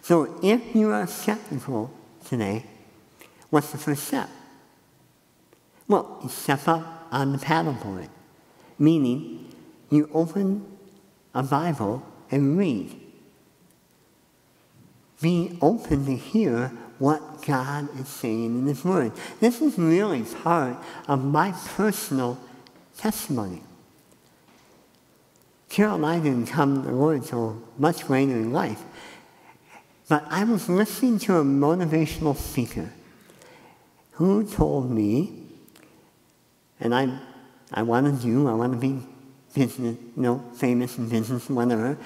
So 0.00 0.38
if 0.42 0.74
you 0.74 0.90
are 0.90 1.06
skeptical 1.06 1.90
today, 2.24 2.64
what's 3.54 3.70
the 3.70 3.78
first 3.78 4.08
step? 4.08 4.28
Well, 5.86 6.28
step 6.28 6.66
up 6.66 7.06
on 7.12 7.30
the 7.30 7.38
paddleboard, 7.38 8.08
meaning 8.80 9.48
you 9.90 10.10
open 10.12 10.66
a 11.32 11.44
Bible 11.44 12.02
and 12.32 12.58
read. 12.58 13.00
Be 15.20 15.56
open 15.62 16.04
to 16.06 16.16
hear 16.16 16.72
what 16.98 17.46
God 17.46 17.88
is 18.00 18.08
saying 18.08 18.58
in 18.58 18.66
His 18.66 18.84
Word. 18.84 19.12
This 19.38 19.62
is 19.62 19.78
really 19.78 20.22
part 20.42 20.76
of 21.06 21.24
my 21.24 21.52
personal 21.76 22.36
testimony. 22.98 23.62
Carol 25.68 26.04
I 26.04 26.18
didn't 26.18 26.46
come 26.46 26.82
to 26.82 26.88
the 26.88 26.92
Lord 26.92 27.22
until 27.22 27.62
much 27.78 28.10
later 28.10 28.32
in 28.32 28.52
life. 28.52 28.82
But 30.08 30.24
I 30.28 30.42
was 30.42 30.68
listening 30.68 31.20
to 31.20 31.36
a 31.36 31.44
motivational 31.44 32.36
speaker 32.36 32.90
who 34.14 34.44
told 34.44 34.90
me, 34.90 35.46
and 36.80 36.94
I, 36.94 37.18
I 37.72 37.82
want 37.82 38.06
to 38.06 38.26
do, 38.26 38.48
I 38.48 38.54
want 38.54 38.72
to 38.72 38.78
be 38.78 39.00
business, 39.54 39.96
you 40.16 40.22
know, 40.22 40.44
famous 40.54 40.98
in 40.98 41.08
business, 41.08 41.48
whatever. 41.48 41.96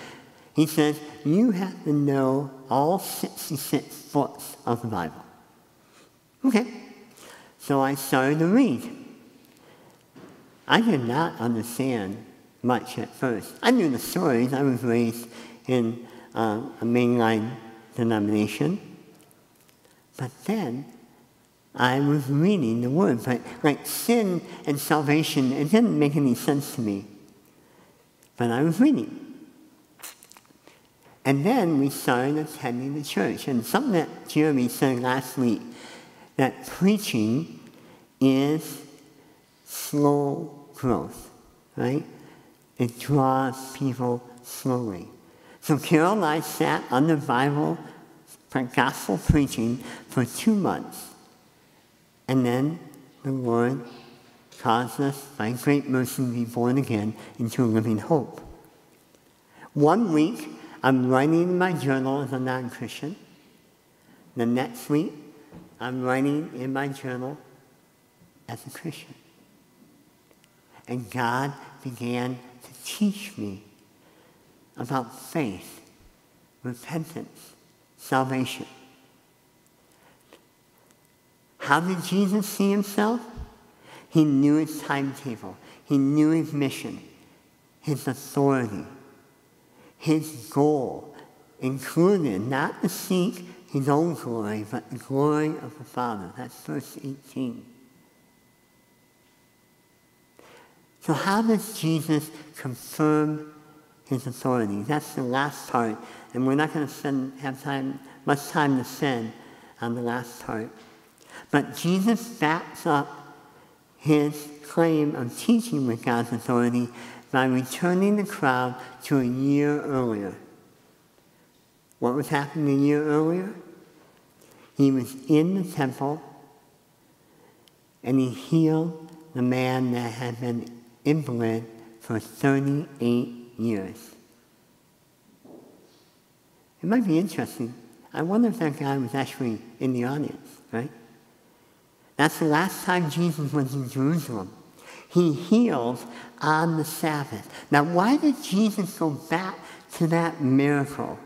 He 0.54 0.66
says, 0.66 0.98
you 1.24 1.50
have 1.52 1.84
to 1.84 1.92
know 1.92 2.50
all 2.68 2.98
66 2.98 4.02
books 4.12 4.56
of 4.66 4.82
the 4.82 4.88
Bible. 4.88 5.24
Okay. 6.44 6.66
So 7.58 7.80
I 7.80 7.94
started 7.94 8.38
to 8.38 8.46
read. 8.46 8.90
I 10.66 10.80
did 10.80 11.04
not 11.04 11.38
understand 11.40 12.24
much 12.62 12.98
at 12.98 13.14
first. 13.14 13.54
I 13.62 13.70
knew 13.70 13.90
the 13.90 13.98
stories. 13.98 14.52
I 14.52 14.62
was 14.62 14.82
raised 14.82 15.28
in 15.66 16.06
uh, 16.34 16.62
a 16.80 16.84
mainline 16.84 17.54
denomination. 17.94 18.80
But 20.16 20.30
then 20.44 20.86
I 21.78 22.00
was 22.00 22.28
reading 22.28 22.82
the 22.82 22.90
Word. 22.90 23.24
But 23.24 23.40
like 23.62 23.86
sin 23.86 24.42
and 24.66 24.78
salvation, 24.78 25.52
it 25.52 25.70
didn't 25.70 25.98
make 25.98 26.16
any 26.16 26.34
sense 26.34 26.74
to 26.74 26.80
me 26.80 27.06
but 28.38 28.52
I 28.52 28.62
was 28.62 28.80
reading. 28.80 29.34
And 31.24 31.44
then 31.44 31.78
we 31.78 31.90
started 31.90 32.38
attending 32.38 32.94
the 32.94 33.02
church. 33.02 33.48
And 33.48 33.66
something 33.66 33.92
that 33.92 34.28
Jeremy 34.28 34.68
said 34.68 35.00
last 35.00 35.36
week, 35.36 35.60
that 36.36 36.66
preaching 36.66 37.60
is 38.20 38.80
slow 39.66 40.68
growth, 40.74 41.30
right? 41.76 42.04
It 42.78 42.98
draws 42.98 43.76
people 43.76 44.22
slowly. 44.42 45.08
So 45.60 45.76
Carol 45.76 46.12
and 46.12 46.24
I 46.24 46.40
sat 46.40 46.84
on 46.90 47.08
the 47.08 47.16
Bible 47.16 47.76
for 48.48 48.62
gospel 48.62 49.18
preaching 49.18 49.78
for 50.08 50.24
two 50.24 50.54
months. 50.54 51.07
And 52.28 52.44
then 52.44 52.78
the 53.24 53.32
Lord 53.32 53.80
caused 54.60 55.00
us, 55.00 55.24
by 55.36 55.52
great 55.52 55.88
mercy, 55.88 56.16
to 56.16 56.32
be 56.32 56.44
born 56.44 56.78
again 56.78 57.14
into 57.38 57.64
a 57.64 57.66
living 57.66 57.98
hope. 57.98 58.40
One 59.72 60.12
week, 60.12 60.48
I'm 60.82 61.08
writing 61.08 61.42
in 61.42 61.58
my 61.58 61.72
journal 61.72 62.22
as 62.22 62.32
a 62.32 62.38
non 62.38 62.70
Christian. 62.70 63.16
The 64.36 64.46
next 64.46 64.88
week, 64.88 65.12
I'm 65.80 66.02
writing 66.02 66.50
in 66.54 66.72
my 66.72 66.88
journal 66.88 67.38
as 68.48 68.66
a 68.66 68.70
Christian. 68.70 69.14
And 70.86 71.10
God 71.10 71.52
began 71.82 72.38
to 72.62 72.84
teach 72.84 73.36
me 73.36 73.62
about 74.76 75.18
faith, 75.18 75.80
repentance, 76.62 77.52
salvation. 77.96 78.66
How 81.68 81.80
did 81.80 82.02
Jesus 82.02 82.48
see 82.48 82.70
himself? 82.70 83.20
He 84.08 84.24
knew 84.24 84.56
his 84.56 84.80
timetable. 84.80 85.54
He 85.84 85.98
knew 85.98 86.30
his 86.30 86.50
mission, 86.50 86.98
his 87.82 88.08
authority, 88.08 88.86
his 89.98 90.48
goal, 90.50 91.14
included 91.60 92.40
not 92.40 92.80
to 92.80 92.88
seek 92.88 93.44
his 93.70 93.86
own 93.86 94.14
glory, 94.14 94.64
but 94.70 94.88
the 94.88 94.96
glory 94.96 95.48
of 95.48 95.76
the 95.76 95.84
Father. 95.84 96.32
That's 96.38 96.58
verse 96.62 96.96
18. 96.96 97.62
So, 101.02 101.12
how 101.12 101.42
does 101.42 101.78
Jesus 101.78 102.30
confirm 102.56 103.52
his 104.08 104.26
authority. 104.26 104.82
That's 104.82 105.14
the 105.14 105.22
last 105.22 105.68
part, 105.70 105.96
and 106.32 106.46
we're 106.46 106.54
not 106.54 106.72
going 106.72 106.86
to 106.86 106.92
spend 106.92 107.38
have 107.40 107.62
time 107.62 108.00
much 108.24 108.48
time 108.48 108.78
to 108.78 108.84
spend 108.84 109.32
on 109.82 109.94
the 109.94 110.00
last 110.00 110.44
part. 110.46 110.70
But 111.50 111.76
Jesus 111.76 112.28
backs 112.28 112.86
up 112.86 113.08
his 113.96 114.48
claim 114.66 115.14
of 115.14 115.38
teaching 115.38 115.86
with 115.86 116.04
God's 116.04 116.32
authority 116.32 116.88
by 117.30 117.46
returning 117.46 118.16
the 118.16 118.24
crowd 118.24 118.74
to 119.04 119.18
a 119.18 119.24
year 119.24 119.82
earlier. 119.82 120.34
What 121.98 122.14
was 122.14 122.28
happening 122.28 122.78
a 122.78 122.82
year 122.82 123.04
earlier? 123.04 123.54
He 124.76 124.90
was 124.90 125.16
in 125.28 125.62
the 125.62 125.70
temple 125.70 126.22
and 128.02 128.20
he 128.20 128.30
healed 128.30 129.10
the 129.34 129.42
man 129.42 129.92
that 129.92 130.12
had 130.12 130.40
been 130.40 130.82
invalid 131.04 131.64
for 132.00 132.18
38 132.18 133.58
years. 133.58 134.14
It 136.82 136.86
might 136.86 137.06
be 137.06 137.18
interesting. 137.18 137.74
I 138.12 138.22
wonder 138.22 138.48
if 138.48 138.58
that 138.60 138.78
guy 138.78 138.96
was 138.98 139.14
actually 139.14 139.60
in 139.80 139.92
the 139.92 140.04
audience, 140.04 140.60
right? 140.70 140.90
That's 142.18 142.40
the 142.40 142.46
last 142.46 142.84
time 142.84 143.10
Jesus 143.10 143.52
was 143.52 143.72
in 143.74 143.88
Jerusalem. 143.88 144.52
He 145.08 145.32
healed 145.32 146.04
on 146.40 146.76
the 146.76 146.84
Sabbath. 146.84 147.48
Now, 147.70 147.84
why 147.84 148.16
did 148.16 148.42
Jesus 148.42 148.98
go 148.98 149.10
back 149.10 149.56
to 149.94 150.08
that 150.08 150.40
miracle? 150.40 151.16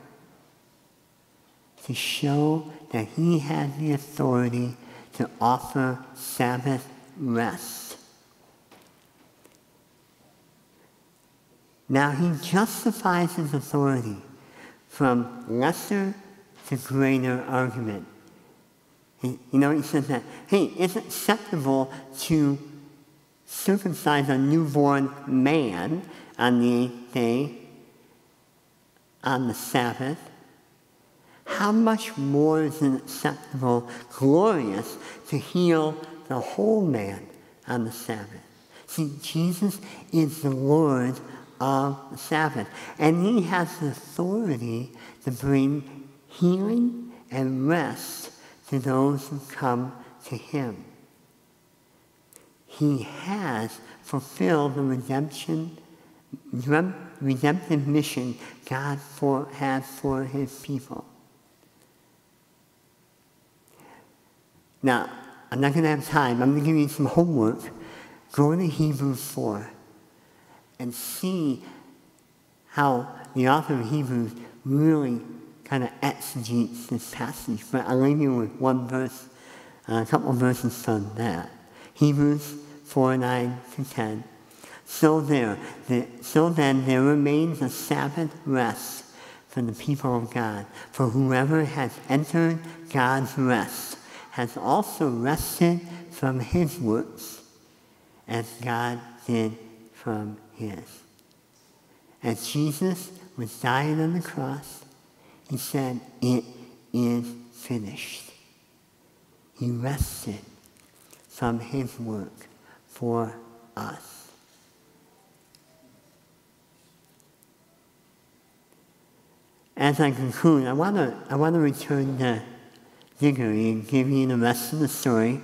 To 1.87 1.95
show 1.95 2.71
that 2.91 3.09
he 3.17 3.39
had 3.39 3.81
the 3.81 3.93
authority 3.93 4.77
to 5.15 5.31
offer 5.41 5.99
Sabbath 6.15 6.87
rest. 7.17 7.97
Now 11.89 12.11
he 12.11 12.33
justifies 12.43 13.37
his 13.37 13.55
authority 13.55 14.19
from 14.89 15.47
lesser 15.49 16.15
to 16.69 16.77
greater 16.77 17.43
argument. 17.49 18.07
You 19.23 19.39
know, 19.53 19.71
he 19.71 19.83
says 19.83 20.09
that, 20.09 20.23
hey, 20.49 20.73
it's 20.77 20.97
acceptable 20.97 21.93
to 22.21 22.59
circumcise 23.47 24.29
a 24.29 24.39
newborn 24.39 25.15
man 25.27 26.03
on 26.39 26.61
the 26.61 26.85
eighth 26.85 27.15
day, 27.15 27.59
on 29.23 29.47
the 29.47 29.55
Sabbath, 29.55 30.19
how 31.45 31.71
much 31.71 32.17
more 32.17 32.63
is 32.63 32.81
it 32.83 32.95
acceptable, 32.95 33.89
glorious, 34.13 34.97
to 35.29 35.39
heal 35.39 35.97
the 36.29 36.41
whole 36.41 36.85
man 36.85 37.27
on 37.69 37.85
the 37.85 37.93
Sabbath? 37.93 38.41
See, 38.87 39.13
Jesus 39.23 39.81
is 40.13 40.43
the 40.43 40.51
Lord 40.51 41.21
of 41.61 41.99
the 42.11 42.19
Sabbath, 42.19 42.69
and 42.99 43.25
he 43.25 43.43
has 43.43 43.79
the 43.79 43.89
authority 43.89 44.93
to 45.25 45.31
bring 45.31 46.09
healing 46.29 47.13
and 47.31 47.69
rest 47.69 48.32
to 48.73 48.81
those 48.81 49.29
who 49.29 49.39
come 49.51 49.93
to 50.25 50.37
him 50.37 50.85
he 52.79 53.03
has 53.03 53.79
fulfilled 54.03 54.77
the 54.77 54.81
redemption, 54.81 55.77
redemptive 57.21 57.87
mission 57.87 58.39
God 58.65 58.99
for, 58.99 59.47
has 59.53 59.85
for 59.87 60.25
his 60.25 60.59
people. 60.61 61.05
Now, 64.83 65.11
I'm 65.51 65.61
not 65.61 65.75
going 65.75 65.85
to 65.85 65.91
have 65.91 66.09
time. 66.09 66.43
I'm 66.43 66.53
going 66.53 66.65
to 66.65 66.67
give 66.67 66.77
you 66.77 66.89
some 66.89 67.07
homework. 67.07 67.61
Go 68.33 68.57
to 68.57 68.67
Hebrews 68.67 69.23
4 69.23 69.71
and 70.79 70.95
see 70.95 71.63
how 72.69 73.07
the 73.37 73.51
author 73.51 73.75
of 73.75 73.91
Hebrews 73.91 74.33
really 74.65 75.21
kind 75.65 75.85
of 75.85 75.91
exegetes 76.03 76.87
this 76.87 77.15
passage. 77.15 77.63
But 77.71 77.87
I'll 77.87 78.01
leave 78.01 78.21
you 78.21 78.37
with 78.37 78.53
one 78.61 78.89
verse, 78.89 79.29
uh, 79.89 80.03
a 80.03 80.07
couple 80.07 80.31
of 80.31 80.37
verses 80.37 80.83
from 80.83 81.13
that. 81.17 81.51
Hebrews 81.95 82.55
4 82.85 83.17
9 83.17 83.61
to 83.77 83.85
10. 83.85 84.25
So, 84.85 85.21
there, 85.21 85.59
the, 85.89 86.07
so 86.21 86.51
then 86.51 86.85
there 86.85 87.03
remains 87.03 87.63
a 87.63 87.71
Sabbath 87.71 88.31
rest 88.45 89.05
for 89.49 89.63
the 89.63 89.73
people 89.73 90.17
of 90.17 90.31
God. 90.31 90.67
For 90.91 91.09
whoever 91.09 91.65
has 91.65 91.99
entered 92.09 92.59
God's 92.93 93.37
rest 93.39 93.99
has 94.33 94.57
also 94.57 95.09
rested 95.11 95.81
from 96.11 96.41
his 96.41 96.79
works, 96.79 97.43
as 98.27 98.49
God 98.63 98.99
did 99.27 99.57
from 99.93 100.39
his. 100.55 101.03
As 102.23 102.49
Jesus 102.49 103.11
was 103.37 103.61
dying 103.61 104.01
on 104.01 104.15
the 104.15 104.21
cross, 104.21 104.82
he 105.53 105.59
said, 105.59 106.01
It 106.23 106.45
is 106.95 107.27
finished. 107.53 108.33
He 109.59 109.71
rested 109.71 110.39
from 111.29 111.61
his 111.61 112.01
work 112.01 112.33
for 112.89 113.35
us. 113.77 114.31
As 119.77 120.01
I 120.01 120.13
conclude, 120.13 120.67
I 120.67 120.73
want 120.73 120.97
to 120.97 121.15
I 121.29 121.37
want 121.37 121.55
to 121.55 121.61
return 121.61 122.17
to 122.17 122.43
Diggory 123.21 123.69
and 123.69 123.87
give 123.87 124.09
you 124.09 124.27
the 124.27 124.39
rest 124.39 124.73
of 124.73 124.79
the 124.79 124.89
story 124.89 125.39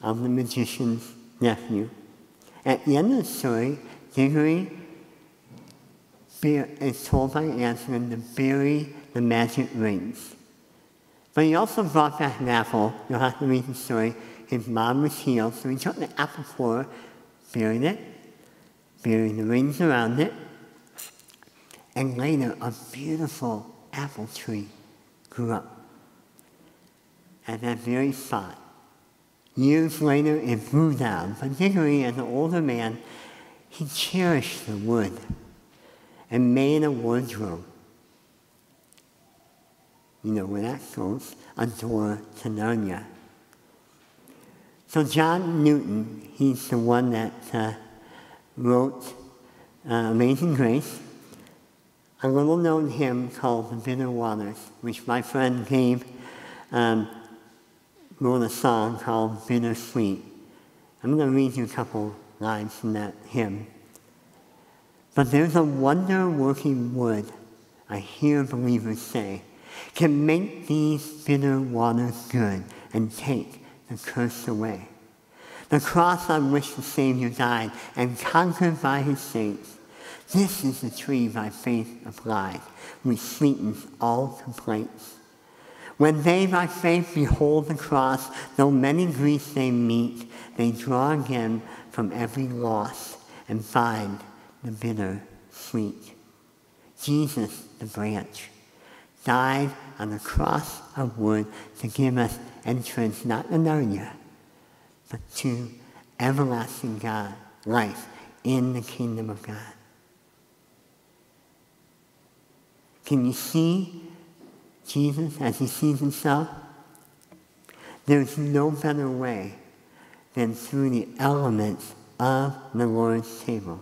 of 0.00 0.22
the 0.22 0.28
magician's 0.28 1.12
nephew. 1.40 1.90
At 2.64 2.84
the 2.84 2.98
end 2.98 3.10
of 3.10 3.18
the 3.18 3.24
story, 3.24 3.80
Diggory 4.14 4.85
is 6.42 7.04
told 7.06 7.34
by 7.34 7.42
Aslan 7.42 8.10
to 8.10 8.16
bury 8.16 8.94
the 9.14 9.20
magic 9.20 9.68
rings. 9.74 10.34
But 11.34 11.44
he 11.44 11.54
also 11.54 11.82
brought 11.82 12.18
back 12.18 12.40
an 12.40 12.48
apple. 12.48 12.94
You'll 13.08 13.18
have 13.18 13.38
to 13.40 13.46
read 13.46 13.66
the 13.66 13.74
story 13.74 14.14
his 14.46 14.68
mom 14.68 15.02
was 15.02 15.18
healed, 15.18 15.54
so 15.54 15.68
he 15.68 15.76
took 15.76 15.96
the 15.96 16.08
apple 16.20 16.44
core, 16.44 16.86
buried 17.52 17.82
it, 17.82 17.98
buried 19.02 19.36
the 19.36 19.44
rings 19.44 19.80
around 19.80 20.20
it, 20.20 20.32
and 21.94 22.16
later 22.16 22.56
a 22.60 22.72
beautiful 22.92 23.74
apple 23.92 24.28
tree 24.32 24.68
grew 25.30 25.52
up 25.52 25.84
at 27.48 27.60
that 27.60 27.78
very 27.78 28.12
spot. 28.12 28.58
Years 29.56 30.02
later, 30.02 30.36
it 30.36 30.70
grew 30.70 30.94
down, 30.94 31.34
particularly 31.34 32.04
as 32.04 32.14
an 32.14 32.24
older 32.24 32.60
man, 32.60 32.98
he 33.68 33.86
cherished 33.86 34.66
the 34.66 34.76
wood 34.76 35.18
and 36.30 36.54
made 36.54 36.82
a 36.82 36.90
wardrobe. 36.90 37.64
You 40.22 40.32
know 40.32 40.46
where 40.46 40.62
that 40.62 40.80
goes? 40.94 41.36
A 41.56 41.66
door 41.66 42.20
to 42.40 42.48
Narnia. 42.48 43.04
So 44.88 45.04
John 45.04 45.62
Newton, 45.62 46.28
he's 46.34 46.68
the 46.68 46.78
one 46.78 47.10
that 47.10 47.32
uh, 47.52 47.72
wrote 48.56 49.04
uh, 49.88 49.94
Amazing 49.94 50.54
Grace, 50.54 51.00
a 52.22 52.28
little 52.28 52.56
known 52.56 52.90
hymn 52.90 53.30
called 53.30 53.70
The 53.70 53.76
Bitter 53.76 54.10
Waters, 54.10 54.56
which 54.80 55.06
my 55.06 55.22
friend 55.22 55.66
Gabe 55.66 56.02
um, 56.72 57.08
wrote 58.18 58.42
a 58.42 58.48
song 58.48 58.98
called 58.98 59.46
Bittersweet. 59.46 60.22
I'm 61.02 61.16
going 61.16 61.30
to 61.30 61.36
read 61.36 61.56
you 61.56 61.64
a 61.64 61.68
couple 61.68 62.16
lines 62.40 62.74
from 62.74 62.94
that 62.94 63.14
hymn. 63.28 63.66
But 65.16 65.30
there's 65.30 65.56
a 65.56 65.64
wonder 65.64 66.28
working 66.28 66.94
wood, 66.94 67.32
I 67.88 68.00
hear 68.00 68.44
believers 68.44 69.00
say, 69.00 69.40
can 69.94 70.26
make 70.26 70.66
these 70.66 71.24
bitter 71.24 71.58
waters 71.58 72.28
good 72.30 72.64
and 72.92 73.10
take 73.16 73.64
the 73.88 73.96
curse 73.96 74.46
away. 74.46 74.88
The 75.70 75.80
cross 75.80 76.28
on 76.28 76.52
which 76.52 76.76
the 76.76 76.82
Savior 76.82 77.30
died 77.30 77.72
and 77.96 78.20
conquered 78.20 78.82
by 78.82 79.00
his 79.00 79.18
saints. 79.18 79.78
This 80.32 80.62
is 80.62 80.82
the 80.82 80.90
tree 80.90 81.28
by 81.28 81.48
faith 81.48 82.06
applied, 82.06 82.60
which 83.02 83.20
sweetens 83.20 83.86
all 83.98 84.38
complaints. 84.44 85.14
When 85.96 86.24
they 86.24 86.44
by 86.44 86.66
faith 86.66 87.12
behold 87.14 87.68
the 87.68 87.74
cross, 87.74 88.28
though 88.56 88.70
many 88.70 89.06
griefs 89.06 89.54
they 89.54 89.70
meet, 89.70 90.30
they 90.58 90.72
draw 90.72 91.12
again 91.12 91.62
from 91.90 92.12
every 92.12 92.48
loss 92.48 93.16
and 93.48 93.64
find 93.64 94.20
the 94.66 94.72
bitter 94.72 95.22
sweet. 95.52 96.12
Jesus, 97.00 97.62
the 97.78 97.86
branch, 97.86 98.48
died 99.24 99.70
on 99.98 100.10
the 100.10 100.18
cross 100.18 100.80
of 100.96 101.18
wood 101.18 101.46
to 101.78 101.88
give 101.88 102.18
us 102.18 102.36
entrance 102.64 103.24
not 103.24 103.48
to 103.48 103.54
Narnia, 103.54 104.10
but 105.08 105.20
to 105.36 105.70
everlasting 106.18 106.98
God, 106.98 107.32
life 107.64 108.06
in 108.42 108.72
the 108.72 108.80
kingdom 108.80 109.30
of 109.30 109.40
God. 109.42 109.72
Can 113.04 113.24
you 113.24 113.32
see 113.32 114.02
Jesus 114.86 115.40
as 115.40 115.60
he 115.60 115.68
sees 115.68 116.00
himself? 116.00 116.48
There's 118.06 118.36
no 118.36 118.72
better 118.72 119.08
way 119.08 119.54
than 120.34 120.54
through 120.54 120.90
the 120.90 121.08
elements 121.20 121.94
of 122.18 122.56
the 122.74 122.86
Lord's 122.86 123.44
table. 123.44 123.80